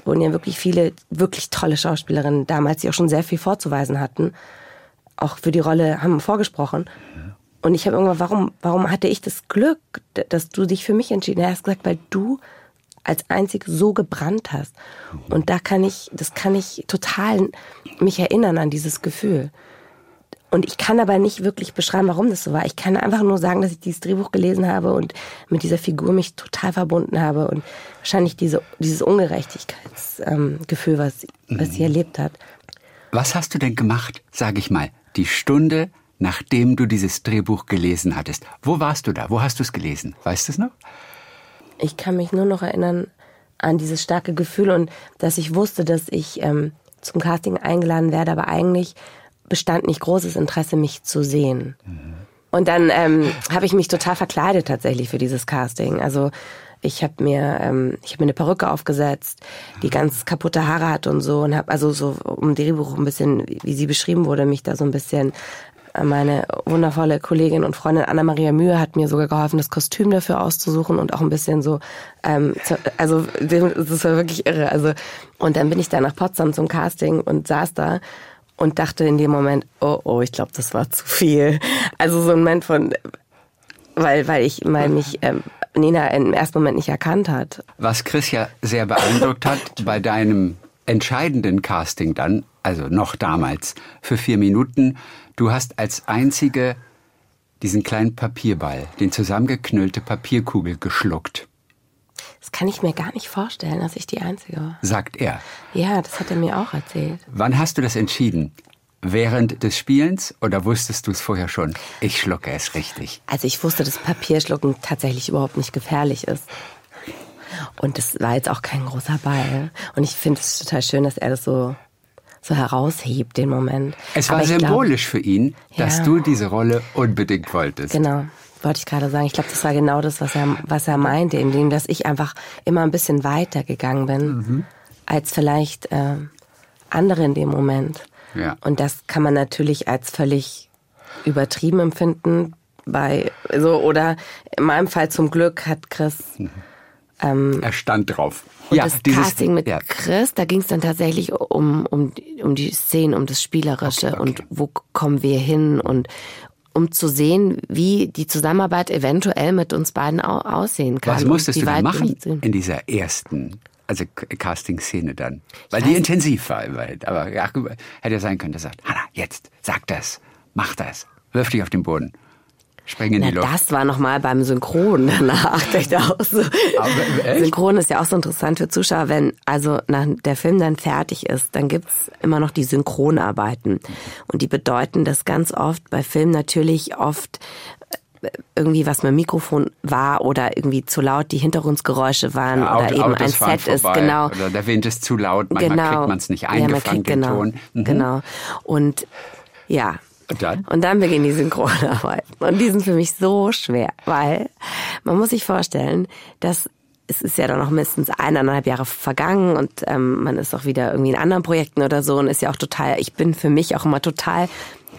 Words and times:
wurden 0.07 0.21
ja 0.21 0.31
wirklich 0.31 0.57
viele 0.57 0.93
wirklich 1.09 1.49
tolle 1.49 1.77
Schauspielerinnen 1.77 2.47
damals, 2.47 2.81
die 2.81 2.89
auch 2.89 2.93
schon 2.93 3.09
sehr 3.09 3.23
viel 3.23 3.37
vorzuweisen 3.37 3.99
hatten, 3.99 4.33
auch 5.17 5.37
für 5.37 5.51
die 5.51 5.59
Rolle 5.59 6.01
haben 6.01 6.19
vorgesprochen. 6.21 6.89
Und 7.67 7.75
ich 7.75 7.85
habe 7.85 7.97
irgendwann, 7.97 8.19
warum, 8.21 8.51
warum 8.61 8.89
hatte 8.89 9.09
ich 9.09 9.19
das 9.19 9.49
Glück, 9.49 9.79
dass 10.29 10.47
du 10.47 10.65
dich 10.65 10.85
für 10.85 10.93
mich 10.93 11.11
entschieden 11.11 11.41
hast? 11.41 11.49
Er 11.49 11.51
hat 11.57 11.63
gesagt, 11.65 11.85
weil 11.85 11.97
du 12.09 12.39
als 13.03 13.29
einzig 13.29 13.65
so 13.67 13.91
gebrannt 13.91 14.53
hast. 14.53 14.73
Und 15.29 15.49
da 15.49 15.59
kann 15.59 15.83
ich, 15.83 16.09
das 16.13 16.33
kann 16.33 16.55
ich 16.55 16.85
total 16.87 17.49
mich 17.99 18.19
erinnern 18.19 18.57
an 18.57 18.69
dieses 18.69 19.01
Gefühl. 19.01 19.51
Und 20.49 20.65
ich 20.65 20.77
kann 20.77 21.01
aber 21.01 21.19
nicht 21.19 21.43
wirklich 21.43 21.73
beschreiben, 21.73 22.07
warum 22.07 22.29
das 22.29 22.45
so 22.45 22.53
war. 22.53 22.65
Ich 22.65 22.77
kann 22.77 22.95
einfach 22.95 23.21
nur 23.21 23.37
sagen, 23.37 23.61
dass 23.61 23.73
ich 23.73 23.81
dieses 23.81 23.99
Drehbuch 23.99 24.31
gelesen 24.31 24.65
habe 24.65 24.93
und 24.93 25.13
mit 25.49 25.61
dieser 25.61 25.77
Figur 25.77 26.13
mich 26.13 26.35
total 26.35 26.71
verbunden 26.71 27.19
habe 27.19 27.49
und 27.49 27.63
wahrscheinlich 27.97 28.37
diese, 28.37 28.61
dieses 28.79 29.01
Ungerechtigkeitsgefühl, 29.01 30.93
ähm, 30.93 30.99
was, 30.99 31.27
was 31.49 31.71
sie 31.71 31.83
erlebt 31.83 32.17
hat. 32.17 32.31
Was 33.11 33.35
hast 33.35 33.53
du 33.53 33.59
denn 33.59 33.75
gemacht, 33.75 34.23
sag 34.31 34.57
ich 34.57 34.71
mal, 34.71 34.89
die 35.17 35.25
Stunde, 35.25 35.89
nachdem 36.19 36.75
du 36.75 36.85
dieses 36.85 37.23
Drehbuch 37.23 37.65
gelesen 37.65 38.15
hattest? 38.15 38.45
Wo 38.61 38.79
warst 38.79 39.07
du 39.07 39.13
da? 39.13 39.29
Wo 39.29 39.41
hast 39.41 39.59
du 39.59 39.63
es 39.63 39.73
gelesen? 39.73 40.15
Weißt 40.23 40.47
du 40.47 40.51
es 40.53 40.57
noch? 40.57 40.71
Ich 41.79 41.97
kann 41.97 42.17
mich 42.17 42.31
nur 42.31 42.45
noch 42.45 42.63
erinnern 42.63 43.07
an 43.59 43.77
dieses 43.77 44.01
starke 44.01 44.33
Gefühl 44.33 44.69
und 44.69 44.89
dass 45.17 45.37
ich 45.37 45.55
wusste, 45.55 45.83
dass 45.85 46.03
ich 46.09 46.41
ähm, 46.41 46.71
zum 47.01 47.21
Casting 47.21 47.57
eingeladen 47.57 48.11
werde, 48.11 48.31
aber 48.31 48.47
eigentlich 48.47 48.95
bestand 49.49 49.87
nicht 49.87 49.99
großes 49.99 50.35
Interesse, 50.35 50.75
mich 50.75 51.03
zu 51.03 51.23
sehen. 51.23 51.75
Und 52.51 52.67
dann 52.67 52.89
ähm, 52.91 53.31
habe 53.51 53.65
ich 53.65 53.73
mich 53.73 53.87
total 53.87 54.15
verkleidet 54.15 54.67
tatsächlich 54.67 55.09
für 55.09 55.17
dieses 55.17 55.45
Casting. 55.45 56.01
Also 56.01 56.31
ich 56.81 57.03
habe 57.03 57.23
mir 57.23 57.59
ähm, 57.61 57.97
ich 58.03 58.13
habe 58.13 58.23
mir 58.23 58.27
eine 58.27 58.33
Perücke 58.33 58.69
aufgesetzt, 58.69 59.41
die 59.81 59.89
ganz 59.89 60.25
kaputte 60.25 60.67
Haare 60.67 60.89
hat 60.89 61.07
und 61.07 61.21
so 61.21 61.41
und 61.41 61.55
habe 61.55 61.71
also 61.71 61.91
so 61.91 62.15
um 62.23 62.55
Drehbuch 62.55 62.97
ein 62.97 63.05
bisschen, 63.05 63.45
wie 63.47 63.73
sie 63.73 63.87
beschrieben 63.87 64.25
wurde, 64.25 64.45
mich 64.45 64.63
da 64.63 64.75
so 64.75 64.85
ein 64.85 64.91
bisschen 64.91 65.33
meine 66.03 66.45
wundervolle 66.65 67.19
Kollegin 67.19 67.63
und 67.63 67.75
Freundin 67.75 68.05
Anna-Maria 68.05 68.51
Mühe 68.51 68.79
hat 68.79 68.95
mir 68.95 69.07
sogar 69.07 69.27
geholfen, 69.27 69.57
das 69.57 69.69
Kostüm 69.69 70.11
dafür 70.11 70.41
auszusuchen 70.41 70.99
und 70.99 71.13
auch 71.13 71.21
ein 71.21 71.29
bisschen 71.29 71.61
so, 71.61 71.79
ähm, 72.23 72.55
also 72.97 73.25
das 73.39 74.03
war 74.03 74.15
wirklich 74.15 74.45
irre. 74.45 74.71
Also 74.71 74.93
und 75.37 75.55
dann 75.55 75.69
bin 75.69 75.79
ich 75.79 75.89
da 75.89 76.01
nach 76.01 76.15
Potsdam 76.15 76.53
zum 76.53 76.67
Casting 76.67 77.21
und 77.21 77.47
saß 77.47 77.73
da 77.73 77.99
und 78.57 78.79
dachte 78.79 79.05
in 79.05 79.17
dem 79.17 79.31
Moment, 79.31 79.65
oh 79.81 79.99
oh, 80.03 80.21
ich 80.21 80.31
glaube, 80.31 80.51
das 80.55 80.73
war 80.73 80.89
zu 80.89 81.05
viel. 81.05 81.59
Also 81.97 82.21
so 82.21 82.31
ein 82.31 82.39
Moment 82.39 82.65
von, 82.65 82.93
weil 83.95 84.27
weil 84.27 84.45
ich 84.45 84.61
weil 84.65 84.89
mich 84.89 85.19
ähm, 85.21 85.43
Nina 85.75 86.07
im 86.07 86.33
ersten 86.33 86.59
Moment 86.59 86.77
nicht 86.77 86.89
erkannt 86.89 87.29
hat. 87.29 87.63
Was 87.77 88.03
Chris 88.03 88.31
ja 88.31 88.49
sehr 88.61 88.85
beeindruckt 88.85 89.45
hat 89.45 89.85
bei 89.85 89.99
deinem 89.99 90.57
entscheidenden 90.85 91.61
Casting 91.61 92.13
dann, 92.13 92.43
also 92.67 92.89
noch 92.89 93.15
damals, 93.15 93.75
für 94.01 94.17
vier 94.17 94.37
Minuten, 94.37 94.97
du 95.37 95.51
hast 95.51 95.79
als 95.79 96.05
einzige 96.09 96.75
diesen 97.61 97.81
kleinen 97.81 98.13
Papierball, 98.13 98.87
den 98.99 99.13
zusammengeknüllte 99.13 100.01
Papierkugel 100.01 100.75
geschluckt, 100.77 101.47
Das 102.41 102.51
kann 102.51 102.67
ich 102.67 102.81
mir 102.83 102.91
gar 102.91 103.13
nicht 103.13 103.29
vorstellen, 103.29 103.79
dass 103.79 103.95
ich 103.95 104.05
die 104.05 104.19
Einzige 104.21 104.57
war. 104.57 104.79
sagt 104.81 105.15
er. 105.15 105.39
Ja, 105.73 106.01
das 106.01 106.19
hat 106.19 106.29
er 106.29 106.35
mir 106.35 106.57
auch 106.57 106.73
erzählt. 106.73 107.21
Wann 107.27 107.57
hast 107.57 107.77
du 107.77 107.81
das 107.81 107.95
entschieden? 107.95 108.51
Während 109.01 109.63
des 109.63 109.77
Spielens 109.77 110.35
oder 110.41 110.65
wusstest 110.65 111.07
du 111.07 111.11
es 111.11 111.21
vorher 111.21 111.47
schon? 111.47 111.73
Ich 112.01 112.19
schlucke 112.19 112.51
es 112.51 112.73
richtig. 112.75 113.21
Also 113.27 113.47
ich 113.47 113.63
wusste, 113.63 113.85
dass 113.85 113.97
Papierschlucken 113.97 114.75
tatsächlich 114.81 115.29
überhaupt 115.29 115.55
nicht 115.55 115.71
gefährlich 115.71 116.27
ist. 116.27 116.43
Und 117.81 117.97
das 117.97 118.19
war 118.19 118.35
jetzt 118.35 118.49
auch 118.49 118.61
kein 118.61 118.85
großer 118.85 119.19
Ball. 119.23 119.71
Und 119.95 120.03
ich 120.03 120.11
finde 120.11 120.41
es 120.41 120.59
total 120.59 120.81
schön, 120.81 121.03
dass 121.05 121.17
er 121.17 121.29
das 121.29 121.43
so, 121.43 121.75
so 122.47 122.55
heraushebt, 122.55 123.35
den 123.37 123.49
Moment. 123.49 123.95
Es 124.13 124.29
war 124.29 124.41
ich 124.41 124.47
glaub- 124.47 124.61
symbolisch 124.61 125.05
für 125.07 125.19
ihn, 125.19 125.53
dass 125.77 125.97
Ja. 125.99 126.03
du 126.05 126.19
diese 126.19 126.47
Rolle 126.47 126.81
unbedingt 126.93 127.53
wolltest. 127.53 127.91
Genau, 127.93 128.25
wollte 128.63 128.79
ich 128.79 128.85
gerade 128.85 129.09
sagen. 129.09 129.25
Ich 129.25 129.33
glaube, 129.33 129.49
das 129.49 129.63
war 129.63 129.73
genau 129.73 130.01
das, 130.01 130.21
was 130.21 130.33
er, 130.35 130.55
was 130.65 130.87
er 130.87 130.97
meinte, 130.97 131.37
indem 131.37 131.69
dass 131.69 131.83
ich 131.87 132.05
einfach 132.05 132.33
immer 132.65 132.81
ein 132.83 132.91
bisschen 132.91 133.23
weiter 133.23 133.63
gegangen 133.63 134.05
bin, 134.05 134.27
Mhm. 134.37 134.65
als 135.05 135.31
vielleicht 135.31 135.91
äh, 135.91 136.15
andere 136.89 137.23
in 137.25 137.33
dem 137.33 137.49
Moment. 137.49 138.05
Ja. 138.33 138.55
Und 138.61 138.79
das 138.79 138.99
kann 139.07 139.23
man 139.23 139.33
natürlich 139.33 139.87
als 139.87 140.09
völlig 140.09 140.69
übertrieben 141.25 141.79
empfinden. 141.79 142.53
Bei 142.85 143.31
so 143.57 143.81
oder 143.81 144.15
in 144.57 144.63
meinem 144.63 144.87
Fall 144.87 145.09
zum 145.09 145.29
Glück 145.31 145.65
hat 145.67 145.89
Chris 145.89 146.19
Er 147.19 147.71
stand 147.71 148.15
drauf. 148.15 148.43
und 148.69 148.77
das 148.77 149.01
Casting 149.01 149.53
mit 149.53 149.67
ja. 149.67 149.79
Chris, 149.87 150.33
da 150.35 150.45
ging 150.45 150.59
es 150.59 150.67
dann 150.67 150.81
tatsächlich 150.81 151.31
um, 151.33 151.85
um, 151.87 152.11
um 152.43 152.55
die 152.55 152.71
Szenen, 152.71 153.13
um 153.15 153.25
das 153.25 153.41
Spielerische 153.41 154.07
Okay, 154.07 154.19
okay. 154.19 154.21
und 154.21 154.43
wo 154.49 154.69
kommen 154.93 155.23
wir 155.23 155.39
hin 155.39 155.79
und 155.81 156.07
um 156.73 156.91
zu 156.91 157.07
sehen, 157.07 157.57
wie 157.67 158.09
die 158.09 158.27
Zusammenarbeit 158.27 158.91
eventuell 158.91 159.51
mit 159.51 159.73
uns 159.73 159.91
beiden 159.93 160.21
au 160.21 160.37
aussehen 160.41 161.01
kann. 161.01 161.15
Was 161.15 161.25
musstest 161.25 161.59
du 161.61 161.65
denn 161.65 161.83
machen 161.83 162.15
in 162.41 162.51
dieser 162.51 162.87
ersten, 162.87 163.59
also 163.87 164.03
Casting-Szene 164.37 165.15
dann? 165.15 165.41
Weil 165.71 165.81
die 165.81 165.95
intensiv 165.95 166.49
war. 166.49 166.63
weil- 166.75 166.99
Aber 167.05 167.33
ja, 167.33 167.49
hätte 168.01 168.13
ja 168.13 168.19
sein 168.19 168.37
können, 168.37 168.51
der 168.51 168.61
sagt, 168.61 168.83
Hanna, 168.83 168.99
jetzt, 169.13 169.49
sag 169.63 169.87
das, 169.87 170.21
mach 170.53 170.75
das, 170.75 171.07
wirf 171.31 171.49
dich 171.49 171.63
auf 171.63 171.71
den 171.71 171.81
Boden, 171.81 172.13
spring 172.87 173.13
in 173.13 173.19
Na, 173.21 173.27
die 173.27 173.35
Luft. 173.35 173.47
das 173.53 173.71
war 173.71 173.85
nochmal 173.85 174.19
beim 174.19 174.43
Synchron 174.43 175.07
danach. 175.07 175.61
Da 175.71 175.77
ich 175.79 175.95
auch 175.97 176.15
so. 176.19 176.39
Aber? 176.41 177.39
Synchron 177.39 177.77
ist 177.77 177.89
ja 177.89 178.01
auch 178.01 178.05
so 178.05 178.15
interessant 178.15 178.57
für 178.57 178.69
Zuschauer, 178.69 179.09
wenn 179.09 179.33
also 179.45 179.79
nach 179.87 180.05
der 180.25 180.35
Film 180.35 180.57
dann 180.59 180.77
fertig 180.77 181.27
ist, 181.29 181.55
dann 181.55 181.67
gibt's 181.67 182.09
immer 182.21 182.39
noch 182.39 182.49
die 182.51 182.63
Synchronarbeiten. 182.63 183.79
Und 184.31 184.41
die 184.41 184.47
bedeuten, 184.47 185.05
dass 185.05 185.25
ganz 185.25 185.53
oft 185.53 185.89
bei 185.89 186.01
Filmen 186.03 186.31
natürlich 186.31 186.97
oft 186.97 187.39
äh, 188.21 188.29
irgendwie 188.55 188.85
was 188.85 189.03
mit 189.03 189.09
dem 189.11 189.15
Mikrofon 189.17 189.69
war 189.83 190.21
oder 190.21 190.57
irgendwie 190.57 190.85
zu 190.85 191.01
laut 191.01 191.31
die 191.31 191.37
Hintergrundgeräusche 191.37 192.33
waren 192.33 192.61
Ja, 192.61 192.77
oder 192.77 192.85
Auto- 192.85 192.95
eben 192.95 193.03
ein 193.03 193.13
Autos 193.15 193.35
fahren 193.35 193.59
Set 193.59 193.67
ist, 193.73 193.81
vorbei 193.81 193.99
genau. 194.01 194.25
Oder 194.27 194.49
der 194.49 194.65
Wind 194.65 194.85
ist 194.85 195.03
zu 195.03 195.17
laut, 195.17 195.51
manchmal 195.51 195.77
kriegt 195.95 196.07
man 196.07 196.17
es 196.17 196.29
nicht 196.29 196.47
eingefangen, 196.49 196.69
ja, 196.69 196.75
man 196.75 196.81
kriegt, 196.83 197.09
den 197.09 197.21
genau, 197.21 197.35
Ton. 197.35 197.53
Mhm. 197.73 197.83
Genau. 197.83 198.21
Und 198.63 199.07
ja. 199.67 199.95
Und 200.29 200.41
dann? 200.41 200.65
Und 200.69 200.83
dann 200.83 200.99
beginnen 200.99 201.23
die 201.23 201.31
Synchronarbeiten. 201.31 202.35
Und 202.39 202.57
die 202.59 202.69
sind 202.69 202.83
für 202.83 202.93
mich 202.93 203.13
so 203.13 203.51
schwer, 203.51 203.89
weil 204.05 204.49
man 205.03 205.17
muss 205.17 205.29
sich 205.29 205.45
vorstellen, 205.45 206.07
dass 206.39 206.69
es 207.07 207.21
ist 207.21 207.37
ja 207.37 207.47
dann 207.47 207.59
noch 207.59 207.69
mindestens 207.69 208.09
eineinhalb 208.09 208.67
Jahre 208.67 208.85
vergangen 208.85 209.55
und 209.55 209.71
ähm, 209.87 210.23
man 210.23 210.37
ist 210.37 210.53
auch 210.53 210.65
wieder 210.65 210.91
irgendwie 210.91 211.11
in 211.11 211.15
anderen 211.15 211.41
Projekten 211.41 211.81
oder 211.81 212.03
so 212.03 212.19
und 212.19 212.27
ist 212.27 212.41
ja 212.41 212.49
auch 212.49 212.57
total, 212.57 212.99
ich 212.99 213.13
bin 213.13 213.33
für 213.33 213.49
mich 213.49 213.77
auch 213.77 213.85
immer 213.85 214.01
total 214.01 214.49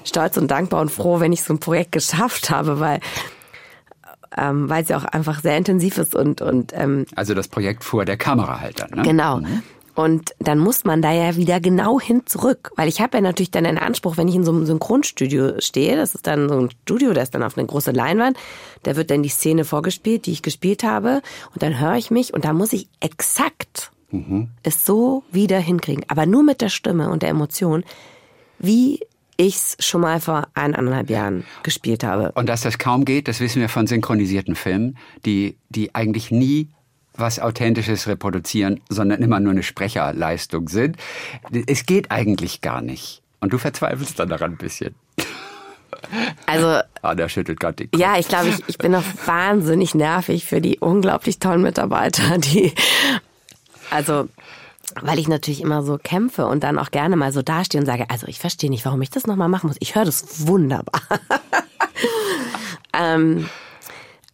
stolz 0.05 0.39
und 0.39 0.51
dankbar 0.51 0.81
und 0.81 0.91
froh, 0.91 1.21
wenn 1.21 1.35
ich 1.35 1.43
so 1.43 1.53
ein 1.53 1.61
Projekt 1.61 1.93
geschafft 1.93 2.49
habe, 2.49 2.81
weil 2.81 3.01
ähm, 4.37 4.69
weil 4.69 4.83
es 4.83 4.89
ja 4.89 4.97
auch 4.97 5.05
einfach 5.05 5.41
sehr 5.41 5.57
intensiv 5.57 5.99
ist 5.99 6.15
und 6.15 6.41
und 6.41 6.73
ähm, 6.75 7.05
Also 7.15 7.35
das 7.35 7.49
Projekt 7.49 7.85
vor 7.85 8.05
der 8.05 8.17
Kamera 8.17 8.61
halt 8.61 8.81
dann, 8.81 8.91
ne? 8.91 9.03
Genau. 9.03 9.41
Und 9.99 10.33
dann 10.39 10.61
muss 10.61 10.85
man 10.85 11.03
da 11.03 11.11
ja 11.11 11.35
wieder 11.35 11.59
genau 11.59 11.99
hin 11.99 12.23
zurück. 12.25 12.71
Weil 12.77 12.87
ich 12.87 13.01
habe 13.01 13.17
ja 13.17 13.21
natürlich 13.21 13.51
dann 13.51 13.67
einen 13.67 13.79
Anspruch, 13.79 14.17
wenn 14.17 14.29
ich 14.29 14.37
in 14.37 14.45
so 14.45 14.53
einem 14.53 14.65
Synchronstudio 14.65 15.55
stehe, 15.59 15.97
das 15.97 16.15
ist 16.15 16.29
dann 16.29 16.49
so 16.49 16.57
ein 16.57 16.71
Studio, 16.71 17.13
das 17.13 17.25
ist 17.25 17.35
dann 17.35 17.43
auf 17.43 17.59
eine 17.59 17.67
große 17.67 17.91
Leinwand, 17.91 18.37
da 18.85 18.95
wird 18.95 19.11
dann 19.11 19.25
die 19.25 19.29
Szene 19.29 19.65
vorgespielt, 19.65 20.27
die 20.27 20.31
ich 20.31 20.43
gespielt 20.43 20.85
habe. 20.85 21.21
Und 21.53 21.65
dann 21.65 21.81
höre 21.81 21.97
ich 21.97 22.13
mich 22.13 22.33
und 22.33 22.45
da 22.45 22.53
muss 22.53 22.73
ich 22.73 22.87
exakt 23.01 23.91
es 24.63 24.87
so 24.87 25.25
wieder 25.33 25.59
hinkriegen. 25.59 26.05
Aber 26.07 26.27
nur 26.27 26.45
mit 26.45 26.61
der 26.61 26.69
Stimme 26.69 27.11
und 27.11 27.25
der 27.25 27.31
Emotion, 27.31 27.83
wie 28.61 29.01
ich's 29.37 29.77
schon 29.81 30.03
mal 30.03 30.21
vor 30.21 30.47
eineinhalb 30.55 31.11
Jahren 31.11 31.43
gespielt 31.65 32.05
habe. 32.05 32.31
Und 32.37 32.49
dass 32.49 32.61
das 32.61 32.79
kaum 32.79 33.05
geht, 33.05 33.27
das 33.27 33.41
wissen 33.41 33.61
wir 33.61 33.69
von 33.69 33.89
synchronisierten 33.89 34.55
Filmen, 34.55 34.97
die, 35.27 35.57
die 35.71 35.93
eigentlich 35.97 36.31
nie 36.31 36.69
was 37.19 37.41
Authentisches 37.41 38.07
reproduzieren, 38.07 38.81
sondern 38.89 39.23
immer 39.23 39.41
nur 39.41 39.53
eine 39.53 39.63
Sprecherleistung 39.63 40.69
sind. 40.69 40.97
Es 41.67 41.87
geht 41.87 42.11
eigentlich 42.11 42.61
gar 42.61 42.81
nicht. 42.81 43.23
Und 43.41 43.53
du 43.53 43.59
verzweifelst 43.59 44.19
dann 44.19 44.29
daran 44.29 44.53
ein 44.53 44.57
bisschen. 44.57 44.95
Also 46.47 46.81
Ah, 47.03 47.15
der 47.15 47.29
schüttelt 47.29 47.61
gerade 47.61 47.77
den 47.77 47.91
Kopf. 47.91 48.01
Ja, 48.01 48.19
ich 48.19 48.29
glaube, 48.29 48.49
ich, 48.49 48.63
ich 48.67 48.79
bin 48.79 48.95
auch 48.95 49.05
wahnsinnig 49.25 49.95
nervig 49.95 50.45
für 50.45 50.61
die 50.61 50.79
unglaublich 50.79 51.39
tollen 51.39 51.63
Mitarbeiter, 51.63 52.39
die, 52.39 52.73
also, 53.91 54.29
weil 55.01 55.19
ich 55.19 55.29
natürlich 55.29 55.61
immer 55.61 55.83
so 55.83 55.99
kämpfe 55.99 56.47
und 56.47 56.65
dann 56.65 56.79
auch 56.79 56.91
gerne 56.91 57.17
mal 57.17 57.33
so 57.33 57.43
dastehe 57.43 57.81
und 57.81 57.87
sage, 57.87 58.11
also 58.11 58.27
ich 58.27 58.39
verstehe 58.39 58.71
nicht, 58.71 58.85
warum 58.85 59.01
ich 59.03 59.11
das 59.11 59.27
nochmal 59.27 59.49
machen 59.49 59.69
muss. 59.69 59.77
Ich 59.81 59.95
höre 59.95 60.05
das 60.05 60.47
wunderbar. 60.47 61.03
ähm, 62.93 63.49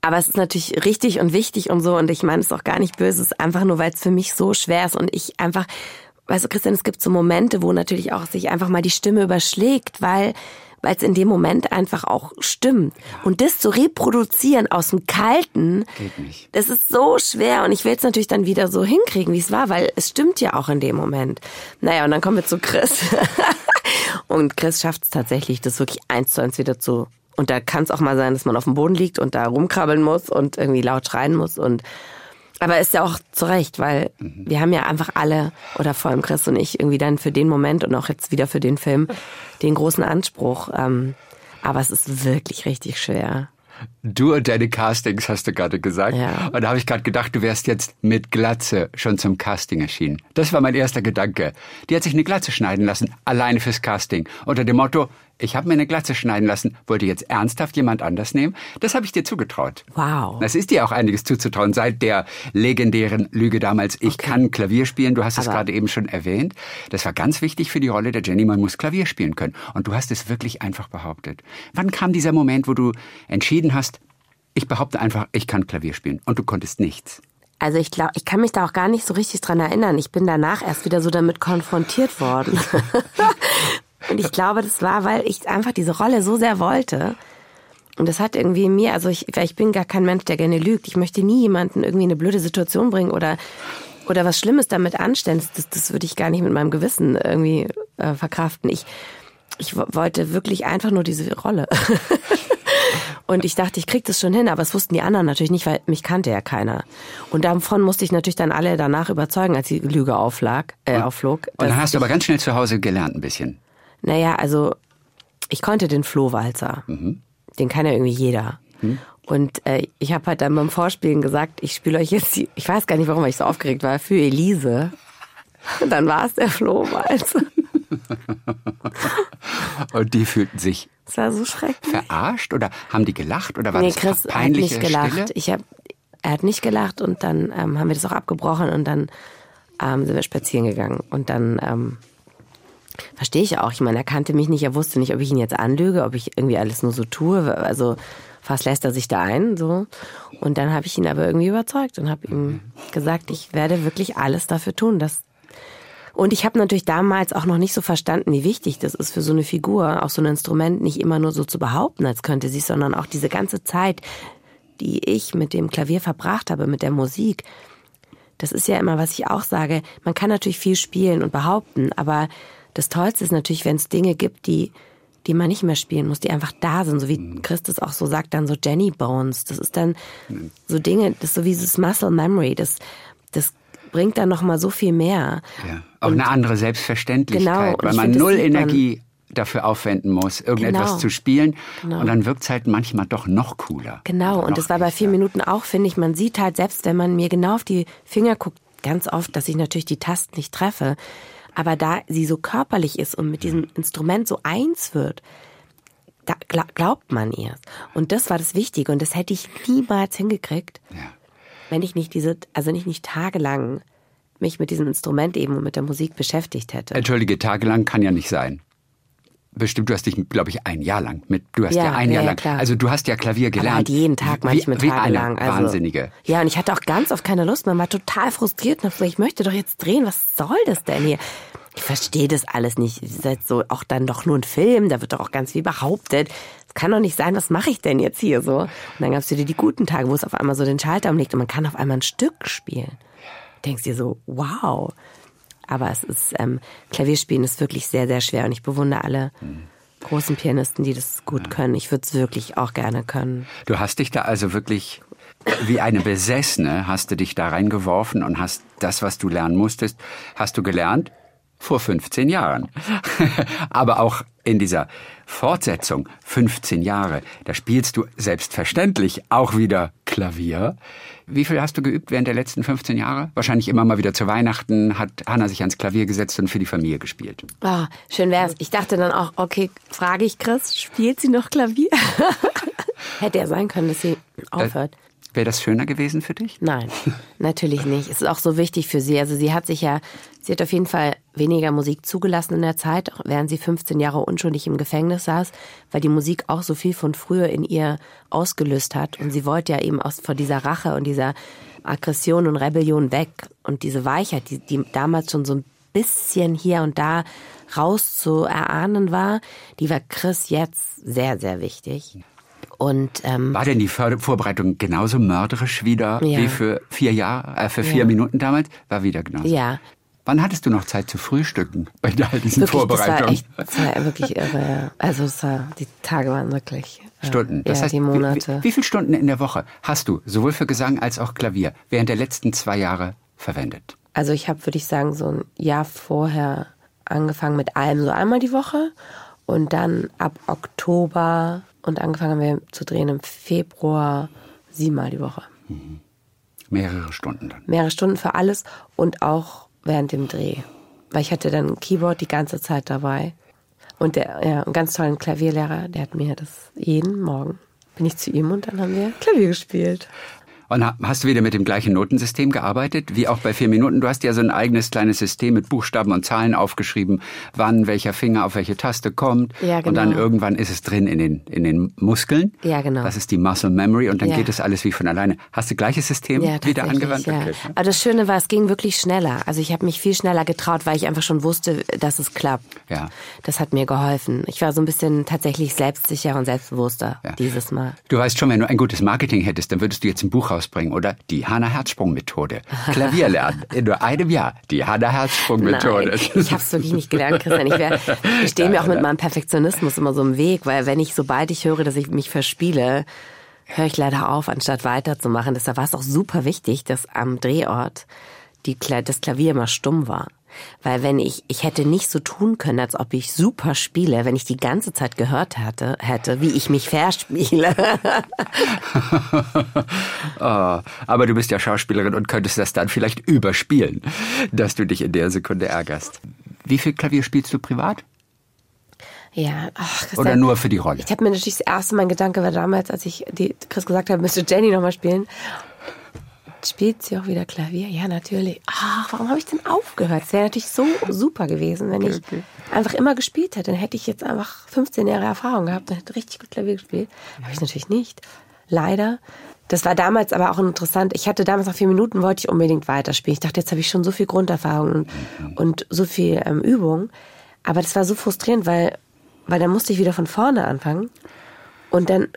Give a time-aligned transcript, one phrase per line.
[0.04, 2.64] aber es ist natürlich richtig und wichtig und so und ich meine es ist auch
[2.64, 5.14] gar nicht böse, es ist einfach nur, weil es für mich so schwer ist und
[5.14, 5.66] ich einfach,
[6.26, 9.22] weißt du, Christian, es gibt so Momente, wo natürlich auch sich einfach mal die Stimme
[9.22, 10.34] überschlägt, weil
[10.82, 12.92] weil es in dem Moment einfach auch stimmt.
[13.22, 16.48] Und das zu reproduzieren aus dem Kalten, Geht nicht.
[16.52, 19.50] das ist so schwer und ich will es natürlich dann wieder so hinkriegen, wie es
[19.50, 21.40] war, weil es stimmt ja auch in dem Moment.
[21.80, 22.98] Naja, und dann kommen wir zu Chris.
[24.28, 27.06] und Chris schafft es tatsächlich, das wirklich eins zu eins wieder zu.
[27.36, 29.46] Und da kann es auch mal sein, dass man auf dem Boden liegt und da
[29.46, 31.82] rumkrabbeln muss und irgendwie laut schreien muss und
[32.60, 36.22] aber ist ja auch zu Recht, weil wir haben ja einfach alle, oder vor allem
[36.22, 39.08] Chris und ich, irgendwie dann für den Moment und auch jetzt wieder für den Film,
[39.62, 40.70] den großen Anspruch.
[40.74, 41.14] Ähm,
[41.62, 43.48] aber es ist wirklich richtig schwer.
[44.02, 46.16] Du und deine Castings hast du gerade gesagt.
[46.16, 46.48] Ja.
[46.52, 50.22] Und da habe ich gerade gedacht, du wärst jetzt mit Glatze schon zum Casting erschienen.
[50.34, 51.52] Das war mein erster Gedanke.
[51.90, 54.28] Die hat sich eine Glatze schneiden lassen, alleine fürs Casting.
[54.46, 55.08] Unter dem Motto,
[55.44, 58.56] ich habe mir eine Glatze schneiden lassen, wollte jetzt ernsthaft jemand anders nehmen?
[58.80, 59.84] Das habe ich dir zugetraut.
[59.94, 60.40] Wow.
[60.42, 63.96] Es ist dir auch einiges zuzutrauen seit der legendären Lüge damals.
[64.00, 65.14] Ich kann Klavier spielen.
[65.14, 66.54] Du hast es gerade eben schon erwähnt.
[66.90, 68.44] Das war ganz wichtig für die Rolle der Jenny.
[68.44, 69.54] Man muss Klavier spielen können.
[69.74, 71.42] Und du hast es wirklich einfach behauptet.
[71.74, 72.92] Wann kam dieser Moment, wo du
[73.28, 74.00] entschieden hast,
[74.54, 76.20] ich behaupte einfach, ich kann Klavier spielen.
[76.24, 77.20] Und du konntest nichts.
[77.58, 79.98] Also ich glaube, ich kann mich da auch gar nicht so richtig dran erinnern.
[79.98, 82.58] Ich bin danach erst wieder so damit konfrontiert worden.
[84.10, 87.14] und ich glaube, das war, weil ich einfach diese Rolle so sehr wollte.
[87.96, 90.36] Und das hat irgendwie in mir, also ich, weil ich bin gar kein Mensch, der
[90.36, 90.88] gerne lügt.
[90.88, 93.36] Ich möchte nie jemanden irgendwie in eine blöde Situation bringen oder
[94.08, 95.40] oder was Schlimmes damit anstellen.
[95.54, 98.68] Das, das würde ich gar nicht mit meinem Gewissen irgendwie äh, verkraften.
[98.68, 98.84] Ich
[99.58, 101.68] ich wo- wollte wirklich einfach nur diese Rolle.
[103.26, 105.64] Und ich dachte, ich krieg das schon hin, aber es wussten die anderen natürlich nicht,
[105.64, 106.84] weil mich kannte ja keiner.
[107.30, 111.46] Und davon musste ich natürlich dann alle danach überzeugen, als die Lüge auflag, äh, aufflog.
[111.56, 113.58] Und dann hast du aber ganz schnell zu Hause gelernt ein bisschen.
[114.04, 114.74] Naja, also
[115.48, 116.84] ich konnte den Flohwalzer.
[116.86, 118.60] Den kann ja irgendwie jeder.
[119.26, 122.68] Und äh, ich habe halt dann beim Vorspielen gesagt, ich spiele euch jetzt die, ich
[122.68, 124.92] weiß gar nicht, warum ich so aufgeregt war, für Elise.
[125.80, 127.40] Und dann war es der Flohwalzer.
[129.92, 131.90] Und die fühlten sich Das war so schrecklich.
[131.90, 135.12] verarscht oder haben die gelacht oder war nee, das Chris hat peinliche nicht gelacht.
[135.12, 135.26] Stille?
[135.34, 135.60] Ich hab,
[136.22, 139.08] er hat nicht gelacht und dann ähm, haben wir das auch abgebrochen und dann
[139.82, 141.00] ähm, sind wir spazieren gegangen.
[141.10, 141.98] Und dann ähm,
[143.14, 143.72] verstehe ich auch.
[143.72, 146.14] Ich meine, er kannte mich nicht, er wusste nicht, ob ich ihn jetzt anlüge, ob
[146.14, 147.56] ich irgendwie alles nur so tue.
[147.56, 147.96] Also
[148.40, 149.56] fast lässt er sich da ein.
[149.56, 149.86] so.
[150.40, 152.60] Und dann habe ich ihn aber irgendwie überzeugt und habe ihm
[152.92, 155.22] gesagt, ich werde wirklich alles dafür tun, dass
[156.14, 159.20] und ich habe natürlich damals auch noch nicht so verstanden, wie wichtig das ist für
[159.20, 162.48] so eine Figur, auch so ein Instrument nicht immer nur so zu behaupten, als könnte
[162.48, 164.00] sie, sondern auch diese ganze Zeit,
[164.80, 167.42] die ich mit dem Klavier verbracht habe, mit der Musik.
[168.38, 169.82] Das ist ja immer, was ich auch sage.
[170.04, 172.28] Man kann natürlich viel spielen und behaupten, aber
[172.74, 174.72] das Tollste ist natürlich, wenn es Dinge gibt, die
[175.26, 178.04] die man nicht mehr spielen muss, die einfach da sind, so wie Christus auch so
[178.04, 179.44] sagt, dann so Jenny Bones.
[179.44, 179.94] Das ist dann
[180.68, 182.76] so Dinge, das ist so wie dieses Muscle Memory, das,
[183.32, 183.54] das
[183.90, 185.40] bringt dann nochmal so viel mehr.
[185.66, 185.82] Ja.
[186.00, 188.34] Auch eine andere Selbstverständlichkeit, Genau, und weil man null.
[188.34, 190.98] Energie dafür aufwenden muss, irgendetwas Genau.
[190.98, 191.56] zu spielen.
[191.82, 192.00] Genau.
[192.00, 194.00] Und dann wirkt's halt manchmal doch noch cooler.
[194.04, 195.96] Genau, Noch und das war bei vier Minuten auch, finde ich.
[195.96, 199.48] Man sieht halt, selbst wenn man mir genau auf die Finger guckt, ganz oft, dass
[199.48, 200.96] ich natürlich die Tasten nicht treffe.
[201.54, 205.22] Aber da sie so körperlich ist und mit diesem Instrument so eins wird,
[206.26, 207.54] da gla- glaubt man ihr.
[207.92, 208.90] Und das war das Wichtige.
[208.92, 211.12] Und das hätte ich niemals hingekriegt, Ja.
[211.70, 213.82] wenn ich nicht diese, also nicht, nicht tagelang
[214.40, 216.94] mich mit diesem Instrument eben und mit der Musik beschäftigt hätte.
[216.94, 218.60] Entschuldige, tagelang kann ja nicht sein.
[219.56, 222.08] Bestimmt, du hast dich, glaube ich, ein Jahr lang mit, du hast ja, Ja, ein
[222.08, 222.58] ja, Jahr ja, lang, klar.
[222.58, 223.76] also du hast ja Klavier gelernt.
[223.76, 225.38] Halt jeden Tag, Wie- manchmal wie eine tagelang.
[225.38, 226.10] Also, Wahnsinnige.
[226.24, 229.08] Ja, und ich hatte auch ganz oft keine Lust mehr, war total frustriert und gesagt,
[229.10, 231.18] ich möchte doch jetzt drehen, was soll das denn hier?
[231.76, 233.02] Ich verstehe das alles nicht.
[233.02, 235.62] Ihr seid so auch dann doch nur ein Film, da wird doch auch ganz viel
[235.62, 236.28] behauptet.
[236.68, 238.58] Es kann doch nicht sein, was mache ich denn jetzt hier so?
[238.60, 238.68] Und
[239.00, 241.38] dann gab's wieder die guten Tage, wo es auf einmal so den Schalter umlegt und
[241.38, 242.92] man kann auf einmal ein Stück spielen.
[243.62, 244.92] Du denkst dir so, wow.
[245.66, 249.32] Aber es ist, ähm, Klavierspielen ist wirklich sehr, sehr schwer und ich bewundere alle
[250.00, 251.74] großen Pianisten, die das gut können.
[251.74, 253.46] Ich würde es wirklich auch gerne können.
[253.66, 255.02] Du hast dich da also wirklich
[255.66, 259.98] wie eine Besessene hast du dich da reingeworfen und hast das, was du lernen musstest,
[260.36, 261.12] hast du gelernt
[261.58, 262.68] vor 15 Jahren.
[263.70, 264.88] Aber auch in dieser
[265.26, 270.76] Fortsetzung 15 Jahre, da spielst du selbstverständlich auch wieder Klavier.
[271.26, 273.32] Wie viel hast du geübt während der letzten 15 Jahre?
[273.34, 276.66] Wahrscheinlich immer mal wieder zu Weihnachten hat Hanna sich ans Klavier gesetzt und für die
[276.66, 277.42] Familie gespielt.
[277.62, 278.54] Ah, schön wär's.
[278.58, 281.88] Ich dachte dann auch, okay, frage ich Chris, spielt sie noch Klavier?
[283.18, 284.16] Hätte ja sein können, dass sie
[284.52, 284.96] aufhört.
[285.32, 286.58] Wäre das schöner gewesen für dich?
[286.60, 286.88] Nein,
[287.40, 288.08] natürlich nicht.
[288.08, 289.18] Es ist auch so wichtig für sie.
[289.18, 290.00] Also sie hat sich ja,
[290.44, 294.20] sie hat auf jeden Fall weniger Musik zugelassen in der Zeit, während sie 15 Jahre
[294.20, 295.52] unschuldig im Gefängnis saß,
[295.90, 297.98] weil die Musik auch so viel von früher in ihr
[298.30, 299.18] ausgelöst hat.
[299.20, 301.34] Und sie wollte ja eben aus vor dieser Rache und dieser
[301.82, 303.30] Aggression und Rebellion weg.
[303.62, 307.24] Und diese Weichheit, die, die damals schon so ein bisschen hier und da
[307.76, 309.40] raus zu erahnen war,
[309.80, 312.18] die war Chris jetzt sehr, sehr wichtig.
[312.78, 316.38] Und ähm, War denn die Vorbereitung genauso mörderisch wieder Ja.
[316.38, 318.04] wie für vier Jahre, äh, für vier Ja.
[318.04, 318.68] Minuten damals?
[318.88, 319.46] War wieder genauso.
[319.46, 319.78] ja,
[320.26, 323.34] Wann hattest du noch Zeit zu frühstücken bei all diesen Wirklich, das war Vorbereitungen?
[323.34, 324.90] echt, das war wirklich irre.
[324.96, 327.62] Also war, die Tage waren wirklich äh, Stunden.
[327.64, 328.58] Das ja, heißt, die Monate.
[328.60, 331.74] Wie, wie viele Stunden in der Woche hast du sowohl für Gesang als auch Klavier
[331.90, 333.98] während der letzten zwei Jahre verwendet?
[334.14, 336.68] Also ich habe, würde ich sagen, so ein Jahr vorher
[337.04, 338.92] angefangen mit allem so einmal die Woche
[339.44, 344.30] und dann ab Oktober und angefangen haben wir zu drehen im Februar
[344.70, 345.42] siebenmal die Woche.
[346.70, 347.62] Mehrere Stunden dann.
[347.66, 348.64] Mehrere Stunden für alles
[348.96, 350.56] und auch während dem Dreh.
[351.10, 353.34] Weil ich hatte dann ein Keyboard die ganze Zeit dabei.
[353.98, 357.58] Und der, ja, einen ganz tollen Klavierlehrer, der hat mir das jeden Morgen,
[357.96, 360.08] bin ich zu ihm und dann haben wir Klavier gespielt.
[360.68, 364.00] Und ha- hast du wieder mit dem gleichen Notensystem gearbeitet, wie auch bei vier Minuten?
[364.00, 367.20] Du hast ja so ein eigenes kleines System mit Buchstaben und Zahlen aufgeschrieben,
[367.54, 369.52] wann welcher Finger auf welche Taste kommt.
[369.60, 370.20] Ja, Und dann genau.
[370.22, 372.52] irgendwann ist es drin in den, in den Muskeln.
[372.62, 373.02] Ja, genau.
[373.04, 374.36] Das ist die Muscle Memory und dann Ja.
[374.36, 375.36] geht es alles wie von alleine.
[375.52, 377.26] Hast du gleiches System Ja, wieder angewandt?
[377.26, 377.40] Ja.
[377.40, 377.52] Okay.
[377.74, 379.42] Aber das Schöne war, es ging wirklich schneller.
[379.46, 382.64] Also ich habe mich viel schneller getraut, weil ich einfach schon wusste, dass es klappt.
[382.88, 383.08] Ja.
[383.42, 384.44] Das hat mir geholfen.
[384.46, 387.94] Ich war so ein bisschen tatsächlich selbstsicher und selbstbewusster dieses Mal.
[388.08, 390.50] Du weißt schon, wenn du ein gutes Marketing hättest, dann würdest du jetzt ein Buch
[390.54, 391.16] rausbringen, oder?
[391.30, 392.62] Die Hanna-Herzsprung-Methode.
[392.92, 393.64] Klavier lernen.
[393.72, 394.54] In nur einem Jahr.
[394.70, 396.10] Die Hanna-Herzsprung-Methode.
[396.10, 397.66] Nein, ich habe es wirklich nicht gelernt, Christian.
[397.66, 398.00] Ich, wär,
[398.44, 401.50] ich stehe mir auch mit meinem Perfektionismus immer so im Weg, weil wenn ich, sobald
[401.50, 403.04] ich höre, dass ich mich verspiele,
[403.66, 405.54] höre ich leider auf, anstatt weiterzumachen.
[405.54, 408.06] Deshalb war es auch super wichtig, dass am Drehort
[408.66, 410.28] die, das Klavier immer stumm war.
[410.82, 414.36] Weil wenn ich, ich hätte nicht so tun können, als ob ich super spiele, wenn
[414.36, 417.74] ich die ganze Zeit gehört hätte, hätte wie ich mich verspiele.
[420.40, 424.02] Oh, aber du bist ja Schauspielerin und könntest das dann vielleicht überspielen,
[424.52, 426.20] dass du dich in der Sekunde ärgerst.
[426.64, 428.04] Wie viel Klavier spielst du privat?
[429.34, 431.00] Ja, ach, Christian, Oder nur für die Rolle?
[431.00, 434.08] Ich habe mir natürlich das erste, mein Gedanke war damals, als ich die, Chris gesagt
[434.08, 435.26] habe, müsste Jenny nochmal spielen.
[436.64, 437.88] Spielt sie auch wieder Klavier?
[437.88, 438.60] Ja, natürlich.
[438.66, 440.22] Ach, warum habe ich denn aufgehört?
[440.26, 442.20] Es wäre natürlich so super gewesen, wenn ich
[442.70, 443.72] einfach immer gespielt hätte.
[443.72, 447.08] Dann hätte ich jetzt einfach 15 Jahre Erfahrung gehabt und hätte richtig gut Klavier gespielt.
[447.42, 448.22] Habe ich natürlich nicht.
[448.68, 449.18] Leider.
[449.68, 451.12] Das war damals aber auch interessant.
[451.14, 453.34] Ich hatte damals nach vier Minuten, wollte ich unbedingt weiterspielen.
[453.34, 455.08] Ich dachte, jetzt habe ich schon so viel Grunderfahrung und,
[455.56, 457.10] und so viel ähm, Übung.
[457.62, 458.96] Aber das war so frustrierend, weil,
[459.46, 461.10] weil dann musste ich wieder von vorne anfangen.
[461.90, 462.28] Und dann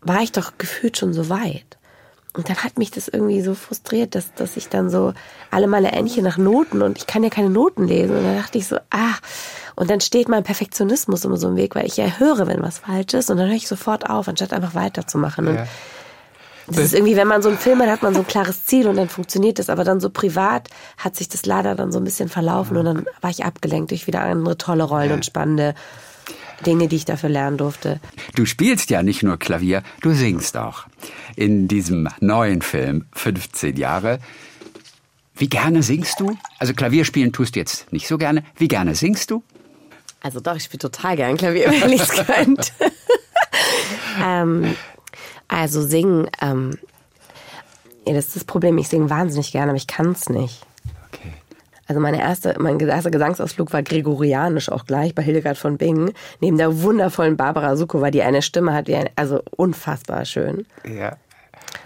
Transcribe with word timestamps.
war 0.00 0.22
ich 0.22 0.32
doch 0.32 0.58
gefühlt 0.58 0.96
schon 0.96 1.12
so 1.12 1.28
weit. 1.28 1.78
Und 2.34 2.48
dann 2.48 2.58
hat 2.58 2.78
mich 2.78 2.92
das 2.92 3.08
irgendwie 3.08 3.40
so 3.40 3.54
frustriert, 3.54 4.14
dass, 4.14 4.32
dass 4.34 4.56
ich 4.56 4.68
dann 4.68 4.88
so 4.88 5.12
alle 5.50 5.66
meine 5.66 5.90
Entchen 5.92 6.22
nach 6.22 6.38
Noten 6.38 6.80
und 6.80 6.96
ich 6.98 7.06
kann 7.08 7.24
ja 7.24 7.30
keine 7.30 7.50
Noten 7.50 7.88
lesen. 7.88 8.16
Und 8.16 8.22
dann 8.22 8.36
dachte 8.36 8.56
ich 8.58 8.68
so, 8.68 8.76
ah, 8.90 9.14
und 9.74 9.90
dann 9.90 10.00
steht 10.00 10.28
mein 10.28 10.44
Perfektionismus 10.44 11.24
immer 11.24 11.36
so 11.36 11.48
im 11.48 11.56
Weg, 11.56 11.74
weil 11.74 11.86
ich 11.86 11.96
ja 11.96 12.18
höre, 12.18 12.46
wenn 12.46 12.62
was 12.62 12.78
falsch 12.78 13.14
ist 13.14 13.30
und 13.30 13.38
dann 13.38 13.48
höre 13.48 13.56
ich 13.56 13.66
sofort 13.66 14.08
auf, 14.08 14.28
anstatt 14.28 14.52
einfach 14.52 14.74
weiterzumachen. 14.74 15.48
Und 15.48 15.54
Ja. 15.56 15.66
das 16.68 16.78
ist 16.78 16.94
irgendwie, 16.94 17.16
wenn 17.16 17.26
man 17.26 17.42
so 17.42 17.48
einen 17.48 17.58
Film 17.58 17.80
hat, 17.82 17.88
hat 17.88 18.02
man 18.02 18.14
so 18.14 18.20
ein 18.20 18.26
klares 18.28 18.64
Ziel 18.64 18.86
und 18.86 18.94
dann 18.96 19.08
funktioniert 19.08 19.58
das. 19.58 19.68
Aber 19.68 19.82
dann 19.82 19.98
so 19.98 20.08
privat 20.08 20.68
hat 20.98 21.16
sich 21.16 21.28
das 21.28 21.46
leider 21.46 21.74
dann 21.74 21.90
so 21.90 21.98
ein 21.98 22.04
bisschen 22.04 22.28
verlaufen 22.28 22.76
und 22.76 22.84
dann 22.84 23.06
war 23.20 23.30
ich 23.30 23.44
abgelenkt 23.44 23.90
durch 23.90 24.06
wieder 24.06 24.20
andere 24.20 24.56
tolle 24.56 24.84
Rollen 24.84 25.10
und 25.10 25.24
spannende 25.26 25.74
Dinge, 26.66 26.88
die 26.88 26.96
ich 26.96 27.04
dafür 27.04 27.28
lernen 27.28 27.58
durfte. 27.58 28.00
Du 28.34 28.46
spielst 28.46 28.90
ja 28.90 29.02
nicht 29.02 29.22
nur 29.22 29.38
Klavier, 29.38 29.82
du 30.02 30.12
singst 30.12 30.56
auch. 30.56 30.84
In 31.36 31.68
diesem 31.68 32.08
neuen 32.20 32.62
Film 32.62 33.06
15 33.12 33.76
Jahre. 33.76 34.18
Wie 35.34 35.48
gerne 35.48 35.82
singst 35.82 36.20
du? 36.20 36.36
Also 36.58 36.74
Klavier 36.74 37.04
spielen 37.04 37.32
tust 37.32 37.56
du 37.56 37.60
jetzt 37.60 37.92
nicht 37.92 38.06
so 38.06 38.18
gerne. 38.18 38.44
Wie 38.56 38.68
gerne 38.68 38.94
singst 38.94 39.30
du? 39.30 39.42
Also 40.22 40.40
doch, 40.40 40.56
ich 40.56 40.64
spiele 40.64 40.80
total 40.80 41.16
gern 41.16 41.36
Klavier, 41.36 41.70
wenn 41.80 41.92
ich 41.92 42.02
es 42.02 42.10
könnte. 42.10 42.70
ähm, 44.22 44.76
also 45.48 45.82
singen, 45.82 46.28
ähm, 46.42 46.78
ja, 48.06 48.14
das 48.14 48.28
ist 48.28 48.36
das 48.36 48.44
Problem. 48.44 48.78
Ich 48.78 48.88
singe 48.88 49.10
wahnsinnig 49.10 49.52
gerne, 49.52 49.70
aber 49.70 49.76
ich 49.76 49.86
kann 49.86 50.12
es 50.12 50.28
nicht. 50.28 50.66
Also 51.90 51.98
meine 51.98 52.20
erste, 52.20 52.54
mein 52.60 52.78
erster 52.78 53.10
Gesangsausflug 53.10 53.72
war 53.72 53.82
gregorianisch 53.82 54.70
auch 54.70 54.84
gleich 54.84 55.12
bei 55.12 55.24
Hildegard 55.24 55.58
von 55.58 55.76
Bingen, 55.76 56.12
neben 56.38 56.56
der 56.56 56.82
wundervollen 56.82 57.36
Barbara 57.36 57.74
Sukowa, 57.74 58.12
die 58.12 58.22
eine 58.22 58.42
Stimme 58.42 58.72
hat, 58.74 58.86
wie 58.86 58.94
ein, 58.94 59.10
also 59.16 59.40
unfassbar 59.56 60.24
schön. 60.24 60.66
Ja. 60.88 61.16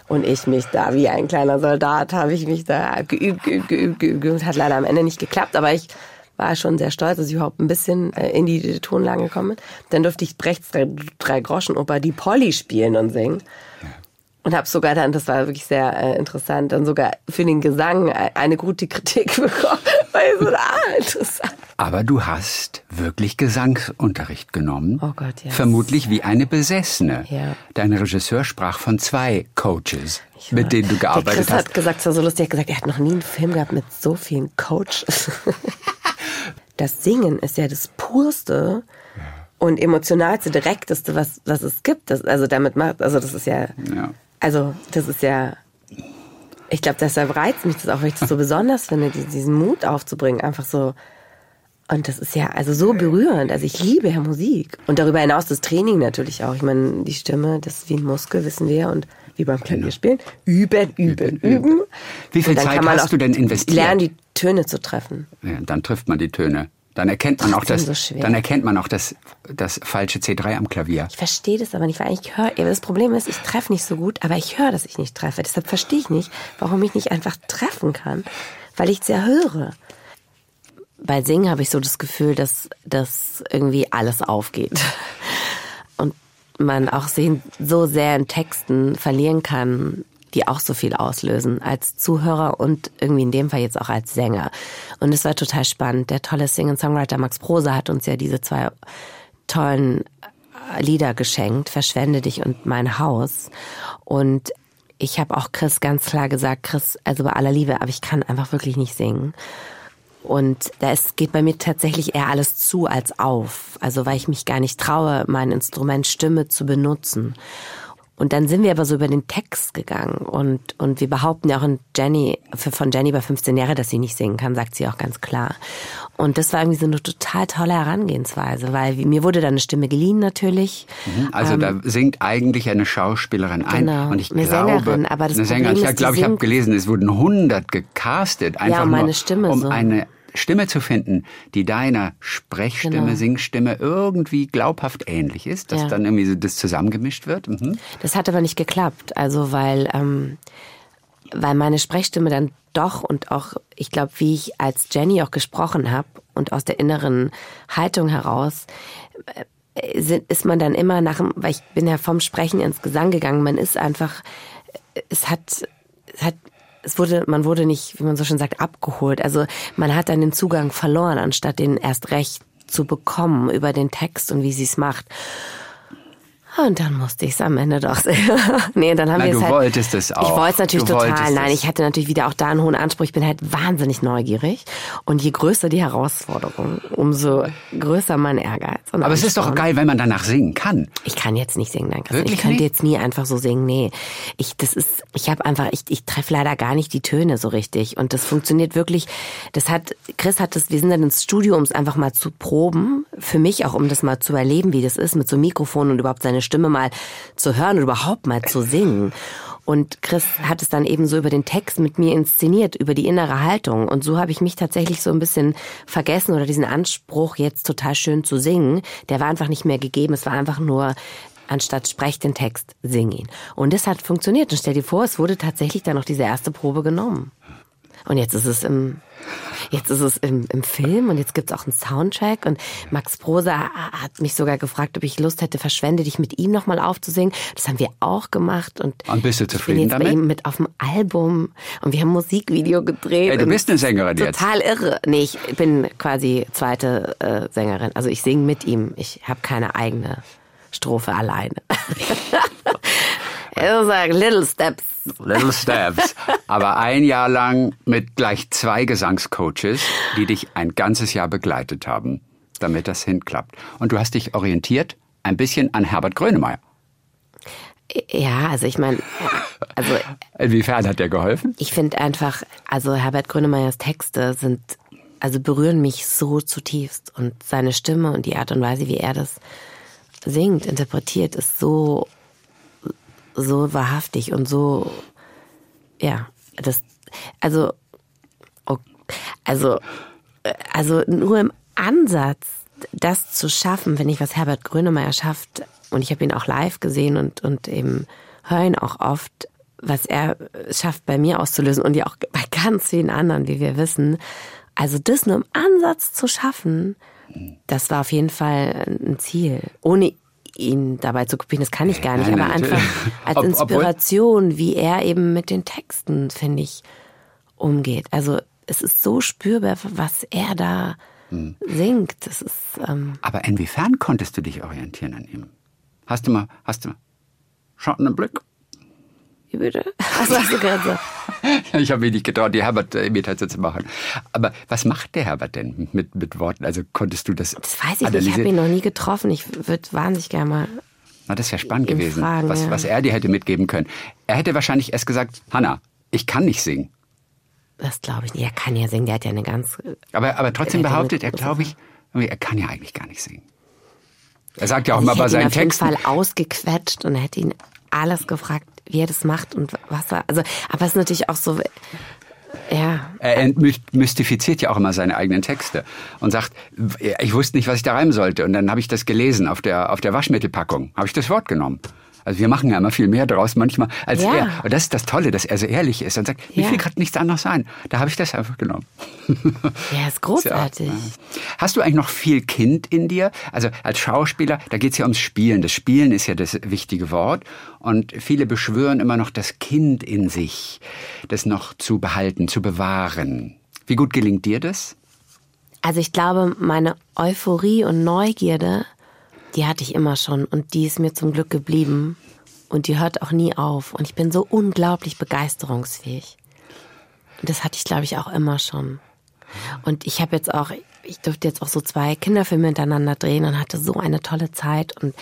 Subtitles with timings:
[0.07, 3.99] Und ich mich da wie ein kleiner Soldat habe ich mich da geübt, geübt, geübt,
[3.99, 4.45] geübt, geübt.
[4.45, 5.87] Hat leider am Ende nicht geklappt, aber ich
[6.37, 9.57] war schon sehr stolz, dass ich überhaupt ein bisschen äh, in die Tonlage gekommen bin.
[9.89, 10.87] Dann durfte ich Brechts drei,
[11.17, 13.41] drei Groschen Oper die Polly spielen und singen.
[14.45, 18.09] Und habe sogar dann, das war wirklich sehr äh, interessant, dann sogar für den Gesang
[18.09, 19.79] äh, eine gute Kritik bekommen.
[20.11, 21.55] Weil ich so, ah, interessant.
[21.77, 24.99] Aber du hast wirklich Gesangsunterricht genommen.
[25.01, 25.49] Oh Gott, ja.
[25.51, 27.25] Vermutlich wie eine Besessene.
[27.29, 27.55] Ja.
[27.73, 30.21] Dein Regisseur sprach von zwei Coaches,
[30.51, 31.57] mit denen du Der gearbeitet Chris hast.
[31.69, 33.51] hat gesagt, es war so lustig, er hat gesagt, er hat noch nie einen Film
[33.53, 35.31] gehabt mit so vielen Coaches.
[36.77, 38.83] Das Singen ist ja das purste
[39.59, 42.09] und emotionalste, direkteste, was, was es gibt.
[42.11, 44.09] Das, also damit macht, also das ist ja, Ja.
[44.39, 45.55] Also das ist ja,
[46.69, 49.53] ich glaube, deshalb reizt mich das auch, weil ich das so besonders finde, die- diesen
[49.53, 50.93] Mut aufzubringen, einfach so.
[51.87, 53.51] Und das ist ja also so berührend.
[53.51, 54.79] Also ich liebe ja Musik.
[54.87, 56.55] Und darüber hinaus das Training natürlich auch.
[56.55, 58.89] Ich meine, die Stimme, das ist wie ein Muskel, wissen wir.
[58.89, 59.05] Und
[59.35, 60.17] wie beim Klavierspielen.
[60.45, 61.81] Üben, üben, üben.
[62.31, 63.75] Wie viel Zeit hast du denn investiert?
[63.75, 65.27] Lernen, die Töne zu treffen.
[65.43, 66.69] Ja, dann trifft man die Töne.
[66.95, 69.15] Dann erkennt man auch das, so dann erkennt man auch das,
[69.53, 71.07] das falsche C3 am Klavier.
[71.09, 73.97] Ich verstehe das aber nicht, weil ich höre, das Problem ist, ich treffe nicht so
[73.97, 75.43] gut, aber ich höre, dass ich nicht treffe.
[75.43, 78.23] Deshalb verstehe ich nicht, warum ich nicht einfach treffen kann,
[78.77, 79.73] weil ich es ja höre.
[80.97, 84.79] Bei Singen habe ich so das Gefühl, dass, dass irgendwie alles aufgeht.
[85.97, 86.15] Und
[86.57, 90.05] man auch sehen, so sehr in Texten verlieren kann,
[90.35, 94.13] die auch so viel auslösen als Zuhörer und irgendwie in dem Fall jetzt auch als
[94.13, 94.51] Sänger.
[94.99, 96.09] Und es war total spannend.
[96.09, 98.69] Der tolle Sing-and-Songwriter Max Prosa hat uns ja diese zwei
[99.47, 100.03] tollen
[100.77, 103.49] äh, Lieder geschenkt, Verschwende dich und mein Haus.
[104.03, 104.51] Und
[104.97, 108.23] ich habe auch Chris ganz klar gesagt, Chris, also bei aller Liebe, aber ich kann
[108.23, 109.33] einfach wirklich nicht singen.
[110.23, 113.77] Und da geht bei mir tatsächlich eher alles zu als auf.
[113.79, 117.35] Also weil ich mich gar nicht traue, mein Instrument Stimme zu benutzen.
[118.17, 121.57] Und dann sind wir aber so über den Text gegangen und, und wir behaupten ja
[121.57, 124.87] auch in Jenny, von Jenny bei 15 Jahre, dass sie nicht singen kann, sagt sie
[124.87, 125.55] auch ganz klar.
[126.15, 129.89] Und das war irgendwie so eine total tolle Herangehensweise, weil mir wurde dann eine Stimme
[129.89, 130.87] geliehen natürlich.
[131.33, 133.81] Also da singt eigentlich eine Schauspielerin ein.
[133.81, 135.89] Ähm, Genau, und ich eine glaube, Sängerin, aber das eine Problem Sängerin.
[135.89, 139.59] Ich glaube, ich habe gelesen, es wurden 100 gecastet, einfach um meine nur, Stimme um
[139.59, 139.67] so.
[139.67, 143.15] eine Stimme zu finden, die deiner Sprechstimme, Genau.
[143.15, 145.87] Singstimme irgendwie glaubhaft ähnlich ist, dass Ja.
[145.87, 147.47] dann irgendwie so das zusammengemischt wird.
[147.47, 147.77] Mhm.
[148.01, 149.17] Das hat aber nicht geklappt.
[149.17, 150.37] Also weil, ähm,
[151.33, 155.91] weil meine Sprechstimme dann doch und auch, ich glaube, wie ich als Jenny auch gesprochen
[155.91, 157.31] habe und aus der inneren
[157.69, 158.67] Haltung heraus,
[159.75, 162.81] äh, sind, ist man dann immer nach dem, weil ich bin ja vom Sprechen ins
[162.81, 164.21] Gesang gegangen, man ist einfach,
[165.09, 165.67] es hat,
[166.13, 166.35] es hat,
[166.85, 169.21] es wurde, man wurde nicht, wie man so schön sagt, abgeholt.
[169.21, 173.91] Also man hat dann den Zugang verloren, anstatt den erst recht zu bekommen über den
[173.91, 175.05] Text und wie sie es macht.
[176.63, 178.37] Und dann musste ich es am Ende doch selber.
[178.75, 179.53] nee, dann haben Na, wir es du halt.
[179.53, 180.37] wolltest es Ich auch.
[180.37, 181.33] wollte es natürlich Du total.
[181.33, 183.03] Nein, ich hatte natürlich wieder auch da einen hohen Anspruch.
[183.05, 184.63] Ich bin halt wahnsinnig neugierig.
[185.05, 187.45] Und je größer die Herausforderung, umso
[187.77, 188.79] größer mein Ehrgeiz.
[188.93, 190.87] Und Aber es ist doch geil, wenn man danach singen kann.
[191.03, 192.13] Ich kann jetzt nicht singen, danke.
[192.13, 192.71] Wirklich ich könnte nicht?
[192.71, 193.65] jetzt nie einfach so singen.
[193.65, 193.91] Nee,
[194.37, 197.49] ich das ist, ich habe einfach, ich, ich treffe leider gar nicht die Töne so
[197.49, 199.07] richtig und das funktioniert wirklich.
[199.51, 200.69] Das hat Chris hat das.
[200.69, 203.05] Wir sind dann ins Studio, um es einfach mal zu proben.
[203.17, 205.91] Für mich auch, um das mal zu erleben, wie das ist mit so einem Mikrofon
[205.91, 206.89] und überhaupt seine Stimme mal
[207.35, 209.13] zu hören und überhaupt mal zu singen.
[209.65, 213.07] Und Chris hat es dann eben so über den Text mit mir inszeniert, über die
[213.07, 213.87] innere Haltung.
[213.87, 215.55] Und so habe ich mich tatsächlich so ein bisschen
[215.87, 220.13] vergessen oder diesen Anspruch, jetzt total schön zu singen, der war einfach nicht mehr gegeben.
[220.13, 220.93] Es war einfach nur,
[221.47, 223.27] anstatt sprech den Text, sing ihn.
[223.55, 224.51] Und das hat funktioniert.
[224.51, 227.31] Und stell dir vor, es wurde tatsächlich dann noch diese erste Probe genommen.
[228.07, 229.01] Und jetzt ist es im,
[229.71, 232.59] jetzt ist es im, im Film und jetzt gibt's auch einen Soundtrack und
[232.91, 236.79] Max Prosa hat mich sogar gefragt, ob ich Lust hätte, verschwende dich mit ihm nochmal
[236.79, 237.33] aufzusingen.
[237.55, 240.07] Das haben wir auch gemacht und, Und bist du ich bin zufrieden jetzt damit?
[240.07, 241.51] bei ihm mit auf dem Album
[241.81, 243.31] und wir haben ein Musikvideo gedreht.
[243.31, 244.39] Ey, du bist eine Sängerin jetzt.
[244.39, 244.99] Total irre.
[245.05, 247.91] Nee, ich bin quasi zweite äh, Sängerin.
[247.95, 248.93] Also ich singe mit ihm.
[248.97, 250.21] Ich habe keine eigene
[250.71, 251.55] Strophe alleine.
[253.55, 254.83] Like little steps.
[255.19, 256.15] Little Steps.
[256.47, 259.81] Aber ein Jahr lang mit gleich zwei Gesangscoaches,
[260.17, 262.21] die dich ein ganzes Jahr begleitet haben,
[262.59, 263.55] damit das hinklappt.
[263.79, 266.59] Und du hast dich orientiert ein bisschen an Herbert Grönemeyer.
[268.09, 268.97] Ja, also ich meine,
[269.75, 269.95] also
[270.39, 271.55] Inwiefern hat der geholfen?
[271.59, 274.59] ich finde einfach, also Herbert Grönemeyers Texte sind,
[275.19, 279.13] also berühren mich so zutiefst und seine Stimme und die Art und Weise, wie er
[279.13, 279.35] das
[280.25, 282.07] singt, interpretiert, ist so,
[283.35, 284.91] so wahrhaftig und so,
[286.01, 286.81] ja, das,
[287.39, 287.71] also,
[289.43, 289.79] Also,
[290.43, 292.47] äh, also nur im Ansatz,
[292.91, 296.79] das zu schaffen, wenn ich was Herbert Grönemeyer schafft, und ich habe ihn auch live
[296.79, 298.07] gesehen und, und eben
[298.43, 299.47] höre ihn auch oft,
[299.81, 300.35] was er
[300.71, 304.17] schafft bei mir auszulösen und ja auch bei ganz vielen anderen, wie wir wissen.
[304.73, 306.95] Also das nur im Ansatz zu schaffen,
[307.67, 309.61] das war auf jeden Fall ein Ziel.
[309.81, 310.13] Ohne
[310.57, 312.81] ihn dabei zu kopieren, das kann ich gar nicht, Nein, aber einfach
[313.25, 316.81] als Inspiration, wie er eben mit den Texten, finde ich,
[317.55, 318.07] umgeht.
[318.11, 320.95] Also es ist so spürbar, was er da
[321.29, 321.55] Hm.
[321.65, 322.15] singt.
[322.19, 322.53] Das ist
[322.87, 325.47] ähm, Aber inwiefern konntest du dich orientieren an ihm?
[326.05, 326.97] Hast du mal, hast du mal
[327.77, 328.39] Schatten im Blick?
[329.59, 329.93] Wie bitte?
[330.19, 331.77] Also hast du gerade so.
[331.77, 333.85] Ich habe mich nicht getraut, die Herbert-Imitation zu machen.
[334.31, 336.65] Aber was macht der Herbert denn mit, mit Worten?
[336.65, 338.27] Also konntest du das Das weiß ich nicht.
[338.27, 339.29] Ich habe ihn noch nie getroffen.
[339.31, 340.67] Ich würde wahnsinnig gerne mal.
[341.27, 342.71] Na, das wäre spannend gewesen, fragen, was, ja.
[342.71, 343.87] was er dir hätte mitgeben können.
[344.27, 345.81] Er hätte wahrscheinlich erst gesagt, Hanna,
[346.11, 346.91] ich kann nicht singen.
[347.77, 348.43] Das glaube ich nicht.
[348.43, 349.05] Er kann ja singen.
[349.05, 349.77] Der hat ja eine ganz.
[350.11, 351.75] Aber, aber trotzdem Er behauptet er, glaube ich,
[352.13, 353.43] er kann ja eigentlich gar nicht singen.
[354.57, 355.85] Er sagt ja auch Also immer ich bei hätte ihn seinen auf jeden Texten.
[355.85, 357.53] Fall ausgequetscht und hätte ihn
[357.89, 360.23] alles gefragt, wie er das macht und was er.
[360.27, 361.59] Also, aber es ist natürlich auch so.
[362.71, 365.83] Ja, Er entmystifiziert ja auch immer seine eigenen Texte
[366.19, 366.53] und sagt,
[367.19, 368.45] ich wusste nicht, was ich da reimen sollte.
[368.45, 370.91] Und dann habe ich das gelesen auf der, auf der Waschmittelpackung.
[370.95, 371.79] Habe ich das Wort genommen.
[372.25, 374.33] Also wir machen ja immer viel mehr draus manchmal als Ja.
[374.35, 374.63] er.
[374.63, 376.69] Und das ist das Tolle, dass er so ehrlich ist und sagt, mir Ja.
[376.69, 377.65] fiel gerade nichts anderes ein.
[377.89, 378.85] Da habe ich das einfach genommen.
[379.91, 380.91] ja, ist großartig.
[381.59, 383.31] Hast du eigentlich noch viel Kind in dir?
[383.51, 385.61] Also als Schauspieler, da geht es ja ums Spielen.
[385.61, 387.43] Das Spielen ist ja das wichtige Wort.
[387.79, 390.81] Und viele beschwören immer noch das Kind in sich,
[391.27, 393.55] das noch zu behalten, zu bewahren.
[393.87, 394.95] Wie gut gelingt dir das?
[395.83, 398.87] Also ich glaube, meine Euphorie und Neugierde,
[399.55, 402.17] die hatte ich immer schon und die ist mir zum Glück geblieben.
[402.67, 403.93] Und die hört auch nie auf.
[403.93, 406.37] Und ich bin so unglaublich begeisterungsfähig.
[407.39, 408.99] Und das hatte ich, glaube ich, auch immer schon.
[409.83, 410.71] Und ich habe jetzt auch,
[411.03, 415.01] ich durfte jetzt auch so zwei Kinderfilme hintereinander drehen und hatte so eine tolle Zeit
[415.01, 415.13] und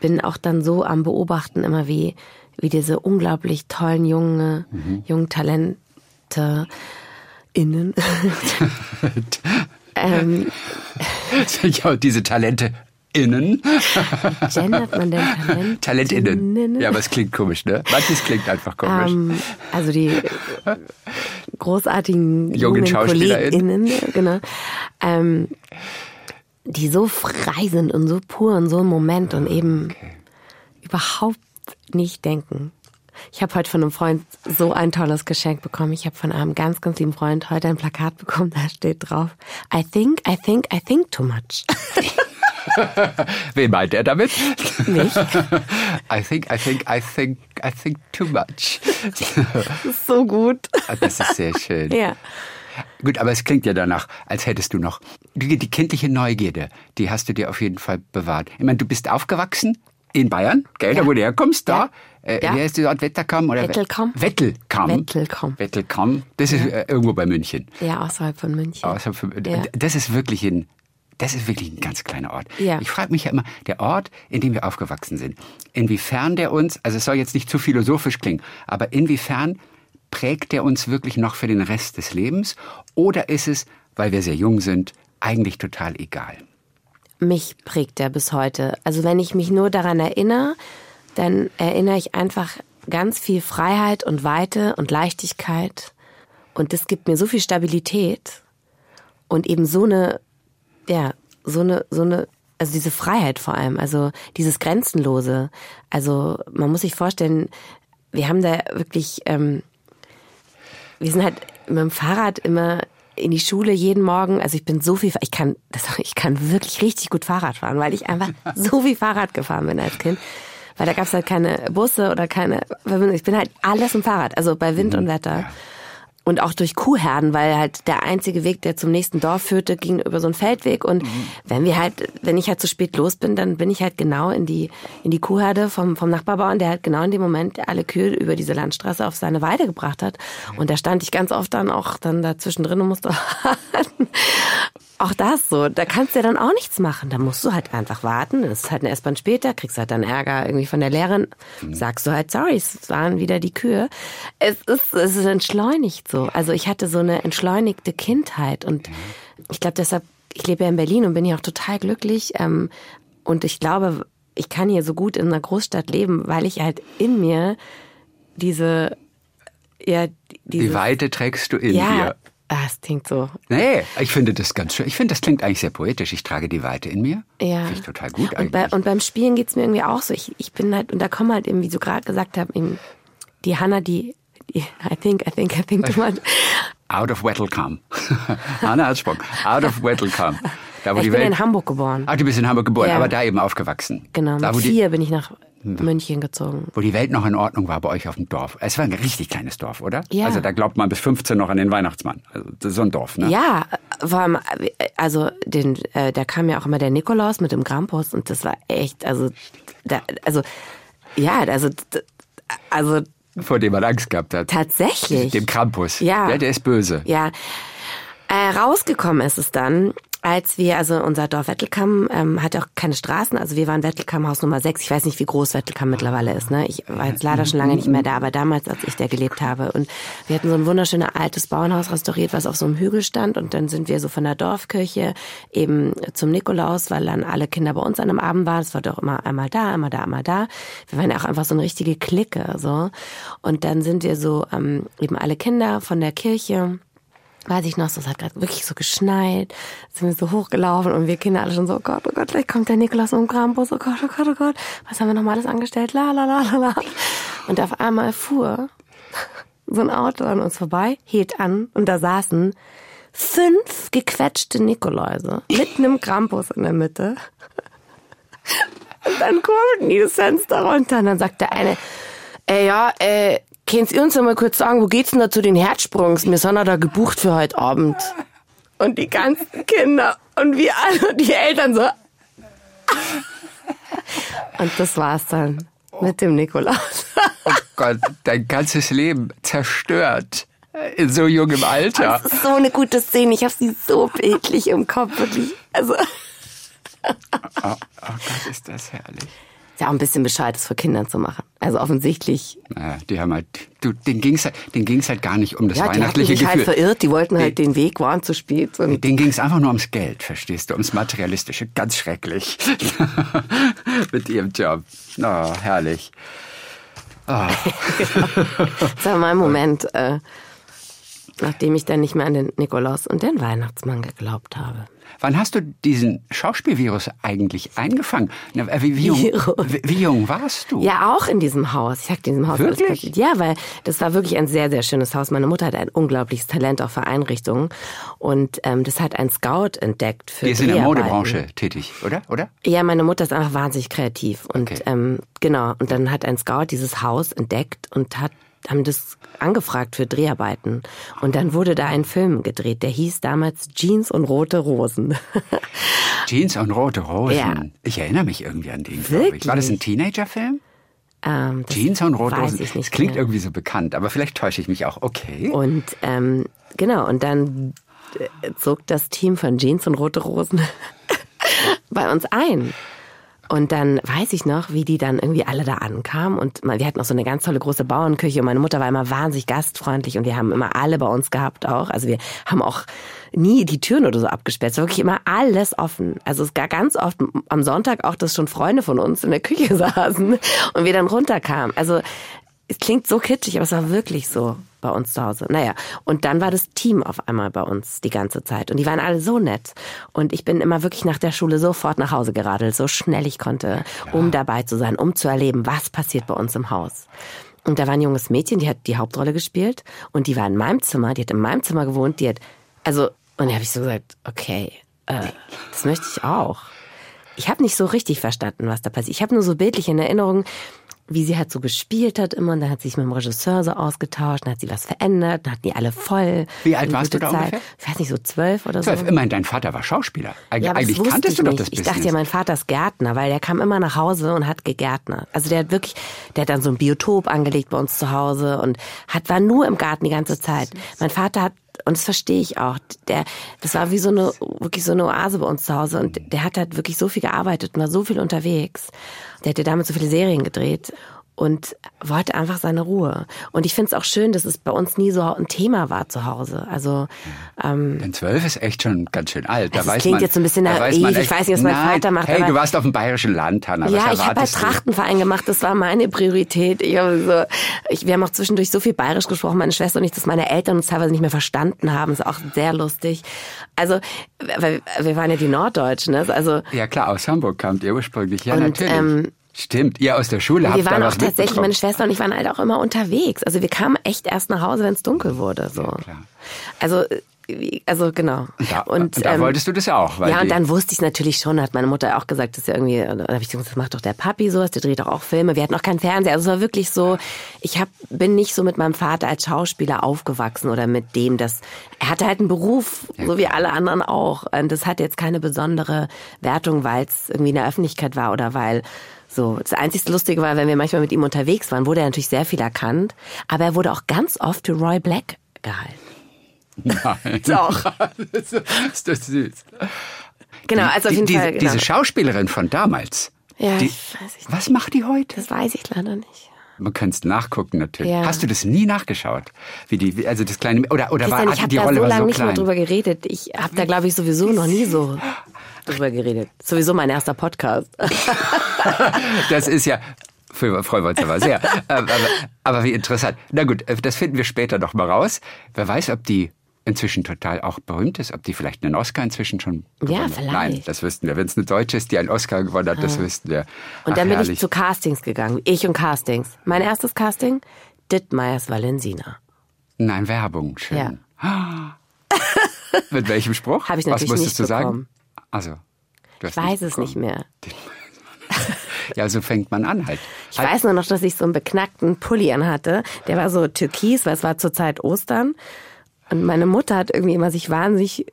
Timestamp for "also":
19.72-19.92, 76.82-76.96, 88.84-89.04, 102.58-102.72, 103.78-104.10, 105.90-106.38, 114.40-114.56, 124.36-124.54, 156.32-156.52, 200.26-200.40, 202.32-202.48, 204.96-205.30, 209.04-209.30, 210.24-210.42, 211.40-211.70, 212.70-213.00, 220.78-221.02, 223.38-223.54, 295.72-295.94, 301.60-301.78, 381.88-382.08, 386.24-386.42, 391.76-392.00, 412.84-413.10, 435.32-435.48, 456.68-457.06, 459.80-459.90, 473.76-474.00, 476.28-476.62, 483.42-483.60, 486.78-487.04, 487.86-488.12, 496.34-496.50, 520.86-521.08, 530.28-530.44, 565.50-565.76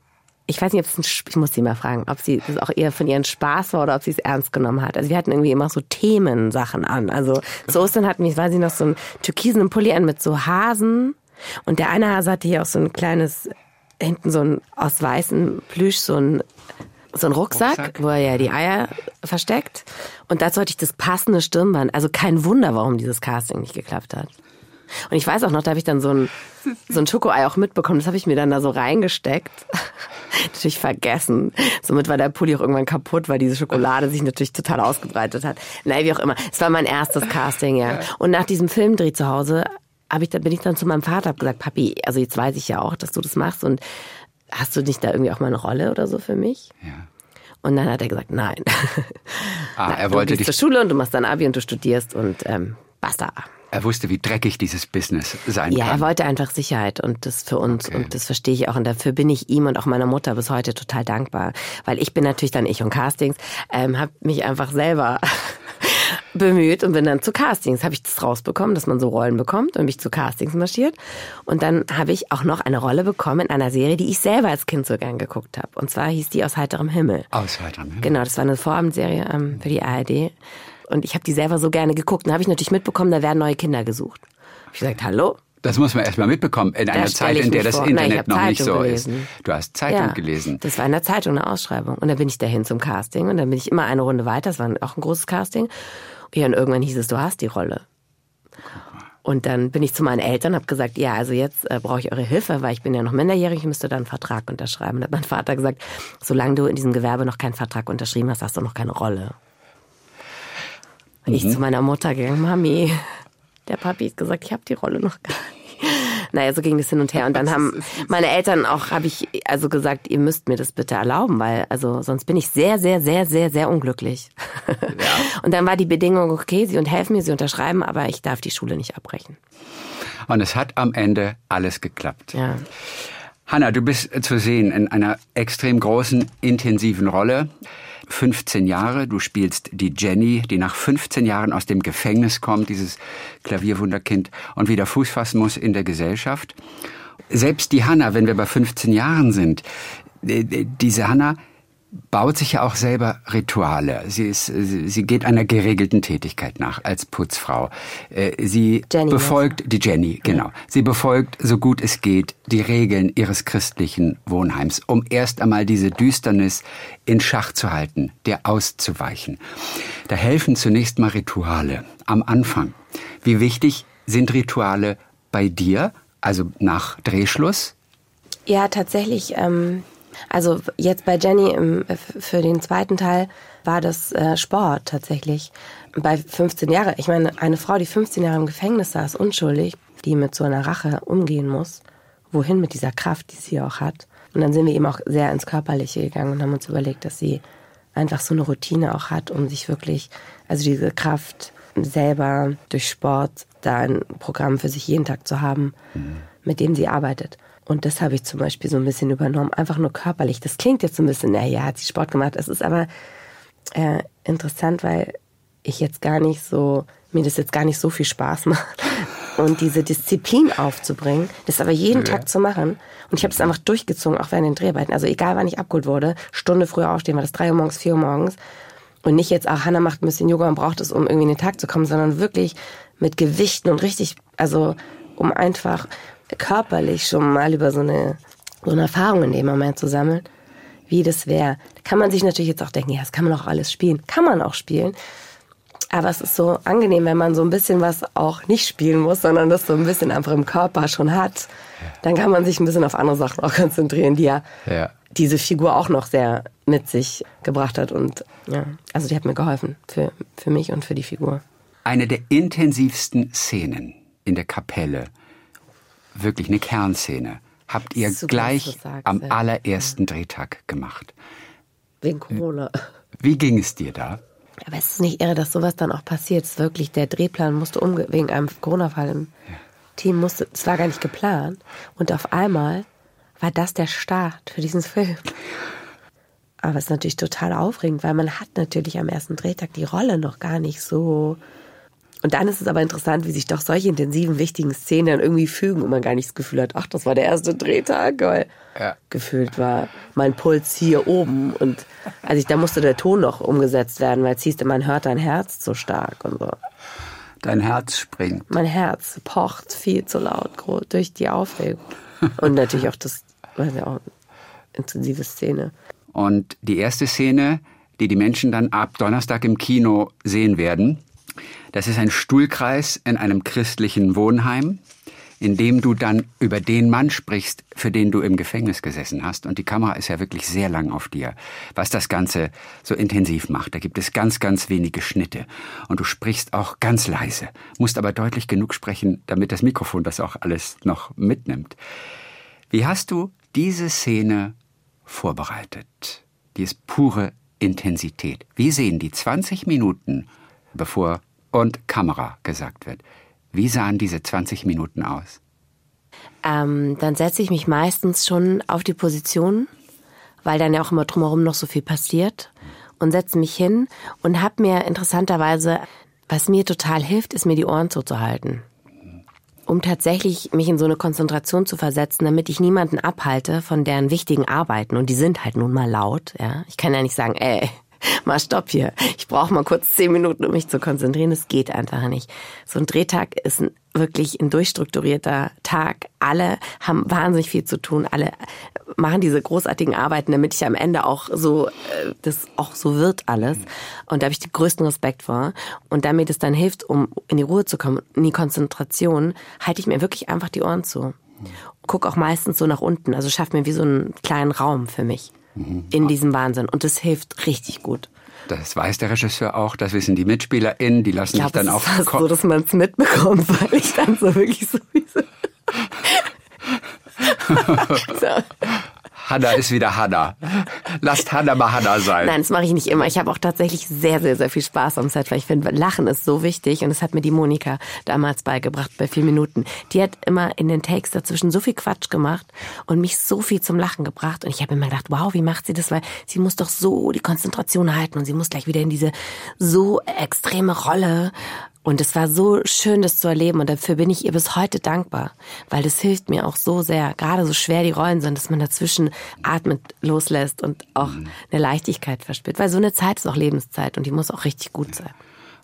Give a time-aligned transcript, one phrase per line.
[0.48, 2.70] ich weiß nicht, ob es ein, ich muss sie mal fragen, ob sie das auch
[2.76, 4.98] eher von ihren Spaß war oder ob sie es ernst genommen hat.
[4.98, 7.10] Also wir hatten irgendwie immer so Themensachen an.
[7.10, 10.46] Also zu Ostern hatten wir, weiß ich noch, so einen türkisen Pulli an mit so
[10.46, 11.16] Hasen.
[11.66, 13.50] Und der eine Hase hatte hier auch so ein kleines,
[14.02, 16.44] hinten so ein, aus weißem Plüsch, so ein
[17.18, 18.90] so ein Rucksack, Rucksack, wo er ja die Eier
[19.24, 19.86] versteckt.
[20.28, 21.94] Und dazu hatte ich das passende Stirnband.
[21.96, 24.28] Also kein Wunder, warum dieses Casting nicht geklappt hat.
[25.10, 26.30] Und ich weiß auch noch, da habe ich dann so ein,
[26.90, 28.00] so ein Schokoei auch mitbekommen.
[28.00, 29.52] Das habe ich mir dann da so reingesteckt.
[30.44, 31.54] natürlich vergessen.
[31.82, 35.58] Somit war der Pulli auch irgendwann kaputt, weil diese Schokolade sich natürlich total ausgebreitet hat.
[35.84, 36.36] Nein, wie auch immer.
[36.52, 38.00] Es war mein erstes Casting, ja.
[38.20, 39.64] Und nach diesem Filmdreh zu Hause
[40.10, 42.68] hab ich, bin ich dann zu meinem Vater hab gesagt, Papi, also jetzt weiß ich
[42.68, 43.82] ja auch, dass du das machst und
[44.52, 46.70] hast du nicht da irgendwie auch mal eine Rolle oder so für mich?
[46.82, 47.08] Ja.
[47.62, 48.58] Und dann hat er gesagt, nein.
[49.78, 52.16] Ah, er wollte du dich zur Schule und du machst dein Abi und du studierst
[52.16, 53.34] und ähm, basta.
[53.72, 55.88] Er wusste, wie dreckig dieses Business sein ja, kann.
[55.88, 57.98] Ja, er wollte einfach Sicherheit und das für uns okay.
[57.98, 60.50] und das verstehe ich auch und dafür bin ich ihm und auch meiner Mutter bis
[60.50, 61.52] heute total dankbar,
[61.84, 63.36] weil ich bin natürlich dann ich und Castings,
[63.70, 65.20] ähm, habe mich einfach selber
[66.34, 69.78] bemüht und bin dann zu Castings, habe ich das rausbekommen, dass man so Rollen bekommt
[69.78, 70.96] und mich zu Castings marschiert
[71.46, 74.50] und dann habe ich auch noch eine Rolle bekommen in einer Serie, die ich selber
[74.50, 77.26] als Kind so gern geguckt habe und zwar hieß die aus heiterem Himmel.
[77.32, 78.02] Aus heiterem Himmel.
[78.02, 80.32] Genau, das war eine Vorabendserie ähm, für die ARD
[80.90, 82.28] und ich habe die selber so gerne geguckt.
[82.28, 84.22] Dann habe ich natürlich mitbekommen, da werden neue Kinder gesucht.
[84.66, 85.38] Hab ich gesagt, hallo?
[85.66, 87.88] Das muss man erstmal mitbekommen, in einer Zeit, in der das vor.
[87.88, 89.16] Internet Nein, noch nicht so gelesen.
[89.16, 89.48] ist.
[89.48, 90.60] Du hast Zeitung ja, gelesen.
[90.62, 91.96] Das war in der Zeitung eine Ausschreibung.
[91.96, 94.52] Und dann bin ich dahin zum Casting und dann bin ich immer eine Runde weiter.
[94.52, 95.68] Das war auch ein großes Casting.
[96.36, 97.82] Ja, und irgendwann hieß es, du hast die Rolle.
[99.24, 102.00] Und dann bin ich zu meinen Eltern und habe gesagt, ja, also jetzt äh, brauche
[102.00, 104.98] ich eure Hilfe, weil ich bin ja noch minderjährig, ich müsste dann einen Vertrag unterschreiben.
[104.98, 105.82] Und hat mein Vater gesagt,
[106.22, 109.32] solange du in diesem Gewerbe noch keinen Vertrag unterschrieben hast, hast du noch keine Rolle.
[111.26, 111.34] Und mhm.
[111.34, 112.94] ich zu meiner Mutter gegangen, Mami,
[113.68, 115.55] der Papi hat gesagt, ich habe die Rolle noch gar nicht.
[116.36, 117.26] Naja, so ging das hin und her.
[117.26, 120.96] Und dann haben meine Eltern auch, habe ich also gesagt, ihr müsst mir das bitte
[120.96, 124.30] erlauben, weil also sonst bin ich sehr, sehr, sehr, sehr, sehr unglücklich.
[124.98, 125.42] Ja.
[125.44, 128.40] Und dann war die Bedingung, okay, sie und helfen mir, sie unterschreiben, aber ich darf
[128.40, 129.38] die Schule nicht abbrechen.
[130.28, 132.34] Und es hat am Ende alles geklappt.
[132.34, 132.56] Ja.
[133.48, 137.50] Hanna, du bist zu sehen in einer extrem großen, intensiven Rolle.
[138.08, 139.08] 15 Jahre.
[139.08, 142.98] Du spielst die Jenny, die nach 15 Jahren aus dem Gefängnis kommt, dieses
[143.44, 146.56] Klavierwunderkind, und wieder Fuß fassen muss in der Gesellschaft.
[147.30, 149.64] Selbst die Hanna, wenn wir bei 15 Jahren sind,
[150.22, 151.36] diese Hanna,
[152.12, 154.04] baut sich ja auch selber Rituale.
[154.08, 157.70] Sie, ist, sie geht einer geregelten Tätigkeit nach als Putzfrau.
[158.10, 160.52] Äh, sie Jenny befolgt, die Jenny, genau.
[160.68, 165.90] Sie befolgt, so gut es geht, die Regeln ihres christlichen Wohnheims, um erst einmal diese
[165.90, 166.64] Düsternis
[167.06, 169.40] in Schach zu halten, der auszuweichen.
[170.08, 172.74] Da helfen zunächst mal Rituale am Anfang.
[173.24, 174.98] Wie wichtig sind Rituale
[175.32, 175.92] bei dir,
[176.22, 177.76] also nach Drehschluss?
[178.46, 179.34] Ja, tatsächlich.
[179.38, 179.84] Ähm,
[180.30, 183.28] also jetzt bei Jenny im, für den zweiten Teil
[183.64, 185.52] war das äh, Sport tatsächlich.
[185.96, 190.16] Bei 15 Jahren, ich meine, eine Frau, die 15 Jahre im Gefängnis saß, unschuldig, die
[190.16, 191.82] mit so einer Rache umgehen muss,
[192.32, 194.08] wohin mit dieser Kraft, die sie auch hat.
[194.34, 197.18] Und dann sind wir eben auch sehr ins Körperliche gegangen und haben uns überlegt, dass
[197.18, 197.42] sie
[197.94, 200.10] einfach so eine Routine auch hat, um sich wirklich,
[200.48, 205.74] also diese Kraft selber durch Sport da ein Programm für sich jeden Tag zu haben,
[205.94, 206.18] mhm.
[206.44, 207.38] mit dem sie arbeitet.
[207.66, 210.40] Und das habe ich zum Beispiel so ein bisschen übernommen, einfach nur körperlich.
[210.40, 212.36] Das klingt jetzt so ein bisschen, naja, hat sie Sport gemacht.
[212.36, 212.88] Es ist aber
[213.74, 215.14] äh, interessant, weil
[215.64, 218.84] ich jetzt gar nicht so, mir das jetzt gar nicht so viel Spaß macht.
[219.38, 222.14] Und diese Disziplin aufzubringen, das aber jeden ja.
[222.14, 222.78] Tag zu machen.
[223.12, 224.94] Und ich habe es einfach durchgezogen, auch während den Dreharbeiten.
[224.94, 227.94] Also egal, wann ich abgeholt wurde, Stunde früher aufstehen, war das drei Uhr morgens, vier
[227.94, 228.36] Uhr morgens.
[229.04, 231.30] Und nicht jetzt, ach, Hannah macht ein bisschen Yoga und braucht es, um irgendwie in
[231.30, 232.56] den Tag zu kommen, sondern wirklich
[232.98, 234.76] mit Gewichten und richtig, also
[235.16, 235.88] um einfach
[236.38, 238.18] körperlich schon mal über so eine,
[238.64, 240.22] so eine Erfahrung in dem Moment zu sammeln,
[240.88, 241.58] wie das wäre.
[241.76, 244.06] Da kann man sich natürlich jetzt auch denken, ja, das kann man auch alles spielen.
[244.08, 244.96] Kann man auch spielen.
[245.90, 249.22] Aber es ist so angenehm, wenn man so ein bisschen was auch nicht spielen muss,
[249.22, 251.48] sondern das so ein bisschen einfach im Körper schon hat.
[252.02, 254.90] Dann kann man sich ein bisschen auf andere Sachen auch konzentrieren, die ja, ja.
[255.12, 257.92] diese Figur auch noch sehr mit sich gebracht hat.
[257.92, 261.42] Und ja, also die hat mir geholfen für, für mich und für die Figur.
[261.84, 265.06] Eine der intensivsten Szenen in der Kapelle
[266.16, 267.40] wirklich eine Kernszene.
[267.68, 271.14] Habt ihr Super, gleich am allerersten Drehtag gemacht.
[272.02, 272.70] Wegen Corona.
[273.20, 274.20] Wie ging es dir da?
[274.66, 276.46] Aber es ist nicht irre, dass sowas dann auch passiert.
[276.46, 279.56] Es ist wirklich, der Drehplan musste umge wegen einem Corona-Fall im ja.
[279.96, 281.60] Team musste, es war gar nicht geplant.
[281.96, 282.86] Und auf einmal
[283.40, 285.18] war das der Start für diesen Film.
[286.62, 290.18] Aber es ist natürlich total aufregend, weil man hat natürlich am ersten Drehtag die Rolle
[290.18, 291.38] noch gar nicht so
[292.26, 295.46] und dann ist es aber interessant, wie sich doch solche intensiven, wichtigen Szenen dann irgendwie
[295.46, 298.48] fügen und man gar nicht das Gefühl hat, ach, das war der erste Drehtag, weil
[298.80, 298.96] ja.
[299.12, 301.86] gefühlt war mein Puls hier oben und
[302.24, 305.20] also ich, da musste der Ton noch umgesetzt werden, weil es hieß, man hört dein
[305.20, 306.50] Herz so stark und so.
[307.44, 308.50] Dein Herz springt.
[308.50, 310.50] Mein Herz pocht viel zu laut
[310.90, 311.86] durch die Aufregung.
[312.42, 313.24] Und natürlich auch das,
[313.56, 314.00] weiß ja auch,
[314.74, 315.70] intensive Szene.
[316.12, 317.60] Und die erste Szene,
[318.00, 321.05] die die Menschen dann ab Donnerstag im Kino sehen werden,
[321.72, 324.80] das ist ein Stuhlkreis in einem christlichen Wohnheim,
[325.40, 329.46] in dem du dann über den Mann sprichst, für den du im Gefängnis gesessen hast.
[329.46, 331.36] Und die Kamera ist ja wirklich sehr lang auf dir,
[331.76, 332.52] was das Ganze
[332.84, 333.76] so intensiv macht.
[333.76, 335.46] Da gibt es ganz, ganz wenige Schnitte.
[335.90, 340.20] Und du sprichst auch ganz leise, musst aber deutlich genug sprechen, damit das Mikrofon das
[340.20, 341.76] auch alles noch mitnimmt.
[342.70, 344.56] Wie hast du diese Szene
[345.04, 346.26] vorbereitet?
[346.58, 348.46] Die ist pure Intensität.
[348.56, 350.28] Wie sehen die 20 Minuten,
[350.76, 351.22] bevor
[351.52, 353.02] und Kamera gesagt wird.
[353.52, 355.42] Wie sahen diese 20 Minuten aus?
[356.44, 359.68] Ähm, dann setze ich mich meistens schon auf die Position,
[360.44, 362.52] weil dann ja auch immer drumherum noch so viel passiert
[363.00, 363.88] und setze mich hin
[364.22, 365.80] und habe mir interessanterweise,
[366.30, 368.62] was mir total hilft, ist mir die Ohren zuzuhalten.
[369.66, 374.12] Um tatsächlich mich in so eine Konzentration zu versetzen, damit ich niemanden abhalte von deren
[374.12, 374.96] wichtigen Arbeiten.
[374.96, 376.64] Und die sind halt nun mal laut, ja.
[376.68, 377.68] Ich kann ja nicht sagen, ey,
[378.26, 378.94] mal stopp hier.
[379.18, 381.32] Ich brauche mal kurz zehn Minuten, um mich zu konzentrieren.
[381.32, 382.32] Es geht einfach nicht.
[382.66, 386.08] So ein Drehtag ist ein, wirklich ein durchstrukturierter Tag.
[386.20, 388.08] Alle haben wahnsinnig viel zu tun.
[388.10, 388.32] Alle
[388.98, 391.72] machen diese großartigen Arbeiten, damit ich am Ende auch so, äh,
[392.22, 393.58] das auch so wird alles.
[394.06, 395.54] Und da habe ich den größten Respekt vor.
[395.90, 399.80] Und damit es dann hilft, um in die Ruhe zu kommen, in die Konzentration, halte
[399.80, 401.14] ich mir wirklich einfach die Ohren zu.
[401.88, 403.14] Guck auch meistens so nach unten.
[403.14, 406.68] Also schafft mir wie so einen kleinen Raum für mich in diesem Wahnsinn.
[406.70, 408.10] Und das hilft richtig gut.
[408.48, 411.84] Das weiß der Regisseur auch, das wissen die MitspielerInnen, die lassen sich dann auch...
[412.00, 414.78] Ich glaube, so, dass man es mitbekommt, weil ich dann so wirklich so...
[418.20, 418.28] so.
[419.36, 420.38] Hanna ist wieder Hanna.
[421.02, 422.26] Lasst Hanna mal Hanna sein.
[422.26, 423.06] Nein, das mache ich nicht immer.
[423.06, 426.08] Ich habe auch tatsächlich sehr, sehr, sehr viel Spaß am Set, weil ich finde, Lachen
[426.08, 429.66] ist so wichtig und das hat mir die Monika damals beigebracht bei vier Minuten.
[429.92, 432.46] Die hat immer in den Takes dazwischen so viel Quatsch gemacht
[432.86, 435.66] und mich so viel zum Lachen gebracht und ich habe immer gedacht, wow, wie macht
[435.66, 435.92] sie das?
[435.92, 439.12] Weil sie muss doch so die Konzentration halten und sie muss gleich wieder in diese
[439.60, 441.34] so extreme Rolle
[441.86, 443.60] Und es war so schön, das zu erleben.
[443.60, 445.34] Und dafür bin ich ihr bis heute dankbar.
[445.70, 447.14] Weil das hilft mir auch so sehr.
[447.16, 449.12] Gerade so schwer die Rollen sind, dass man dazwischen
[449.44, 451.28] atmet, loslässt und auch mhm.
[451.52, 452.58] eine Leichtigkeit verspürt.
[452.58, 455.12] Weil so eine Zeit ist auch Lebenszeit und die muss auch richtig gut sein.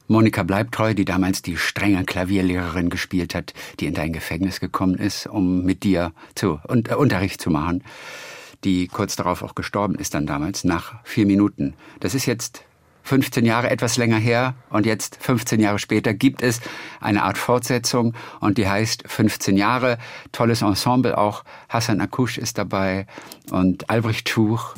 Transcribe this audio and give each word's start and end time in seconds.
Monika 0.08 0.44
Bleibtreu, 0.44 0.94
die 0.94 1.06
damals 1.06 1.42
die 1.42 1.58
strenge 1.58 2.04
Klavierlehrerin 2.04 2.92
gespielt 2.92 3.34
hat, 3.34 3.56
die 3.80 3.88
in 3.88 3.96
dein 3.96 4.14
Gefängnis 4.14 4.60
gekommen 4.60 4.96
ist, 4.96 5.26
um 5.26 5.64
mit 5.64 5.84
dir 5.84 6.14
zu, 6.36 6.60
und, 6.68 6.92
äh, 6.92 6.96
Unterricht 6.96 7.42
zu 7.42 7.50
machen, 7.50 7.84
die 8.64 8.88
kurz 8.88 9.16
darauf 9.16 9.42
auch 9.42 9.56
gestorben 9.56 9.96
ist 9.96 10.14
dann 10.14 10.28
damals, 10.28 10.66
nach 10.66 11.04
vier 11.04 11.26
Minuten. 11.26 11.74
Das 12.00 12.14
ist 12.14 12.28
jetzt 12.28 12.64
15 13.04 13.46
Jahre 13.46 13.70
etwas 13.70 13.98
länger 13.98 14.18
her 14.18 14.56
und 14.70 14.86
jetzt 14.86 15.18
15 15.22 15.60
Jahre 15.60 15.80
später 15.80 16.14
gibt 16.14 16.42
es 16.42 16.62
eine 17.00 17.24
Art 17.24 17.38
Fortsetzung 17.38 18.14
und 18.40 18.58
die 18.58 18.68
heißt 18.68 19.04
15 19.08 19.58
Jahre. 19.58 19.98
Tolles 20.32 20.62
Ensemble 20.62 21.18
auch. 21.18 21.44
Hassan 21.70 22.02
Akush 22.02 22.38
ist 22.38 22.58
dabei 22.58 23.06
und 23.52 23.90
Albrecht 23.90 24.28
Tuch. 24.28 24.76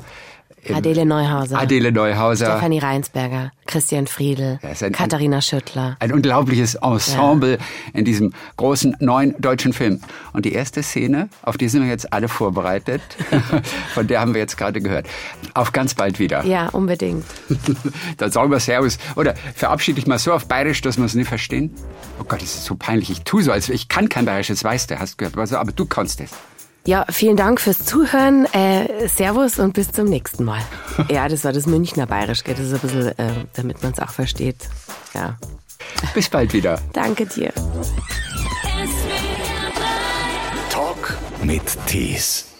Adele 0.72 1.06
Neuhauser. 1.06 1.60
Adele 1.60 1.92
Neuhauser. 1.92 2.46
Stefanie 2.46 2.80
Reinsberger, 2.80 3.52
Christian 3.66 4.08
Friedel, 4.08 4.60
ja, 4.62 4.70
ein, 4.86 4.94
Katharina 4.94 5.42
Schüttler. 5.42 5.98
Ein 6.00 6.14
unglaubliches 6.14 6.76
Ensemble 6.76 7.54
ja. 7.54 7.58
in 7.94 8.06
diesem 8.06 8.34
großen 8.58 8.96
neuen 9.00 9.36
deutschen 9.40 9.74
Film. 9.74 10.02
Und 10.32 10.46
die 10.46 10.54
erste 10.54 10.82
Szene, 10.84 11.30
auf 11.42 11.58
die 11.58 11.68
sind 11.68 11.82
wir 11.82 11.90
jetzt 11.90 12.14
alle 12.14 12.30
vorbereitet, 12.30 13.02
von 13.94 14.08
der 14.08 14.22
haben 14.22 14.34
wir 14.34 14.42
jetzt 14.42 14.58
gerade 14.58 14.82
gehört. 14.82 15.08
Auf 15.54 15.72
ganz 15.72 15.94
bald 15.94 16.20
wieder. 16.20 16.46
Ja, 16.46 16.70
unbedingt. 16.70 17.26
Dann 18.18 18.32
sagen 18.32 18.52
wir 18.52 18.60
Servus. 18.60 18.98
Oder 19.16 19.36
verabschiede 19.56 19.96
dich 19.96 20.08
mal 20.08 20.20
so 20.20 20.34
auf 20.34 20.48
Bayerisch, 20.48 20.82
dass 20.82 20.98
wir 20.98 21.06
es 21.06 21.16
nicht 21.16 21.28
verstehen. 21.28 21.74
Oh 22.20 22.24
Gott, 22.24 22.42
das 22.42 22.56
ist 22.56 22.66
so 22.66 22.76
peinlich. 22.76 23.10
Ich 23.10 23.24
tue 23.24 23.44
so, 23.44 23.52
als 23.52 23.70
ich 23.70 23.90
kann 23.90 24.08
kein 24.10 24.26
Bayerisch, 24.26 24.48
das 24.48 24.64
weißt 24.64 24.92
du, 24.92 25.00
hast 25.00 25.18
gehört. 25.18 25.54
Aber 25.54 25.72
du 25.72 25.86
kannst 25.86 26.22
es. 26.22 26.32
Ja, 26.86 27.06
vielen 27.10 27.38
Dank 27.38 27.62
fürs 27.62 27.86
Zuhören. 27.86 28.46
Äh, 28.54 29.08
servus 29.08 29.58
und 29.58 29.74
bis 29.74 29.92
zum 29.92 30.06
nächsten 30.06 30.44
Mal. 30.44 30.62
Ja, 31.10 31.28
das 31.28 31.44
war 31.44 31.52
das 31.54 31.66
Münchner 31.66 32.06
Bayerisch, 32.06 32.44
gell? 32.44 32.54
das 32.56 32.68
ist 32.68 32.74
ein 32.74 32.80
bisschen, 32.82 33.18
äh, 33.18 33.46
damit 33.54 33.82
man 33.82 33.94
es 33.94 34.00
auch 34.00 34.12
versteht. 34.12 34.58
Ja. 35.14 35.38
Bis 36.14 36.30
bald 36.30 36.54
wieder. 36.54 36.80
Danke 36.94 37.26
dir. 37.26 37.52
Talk 40.70 41.18
mit 41.44 41.64
Tees. 41.88 42.53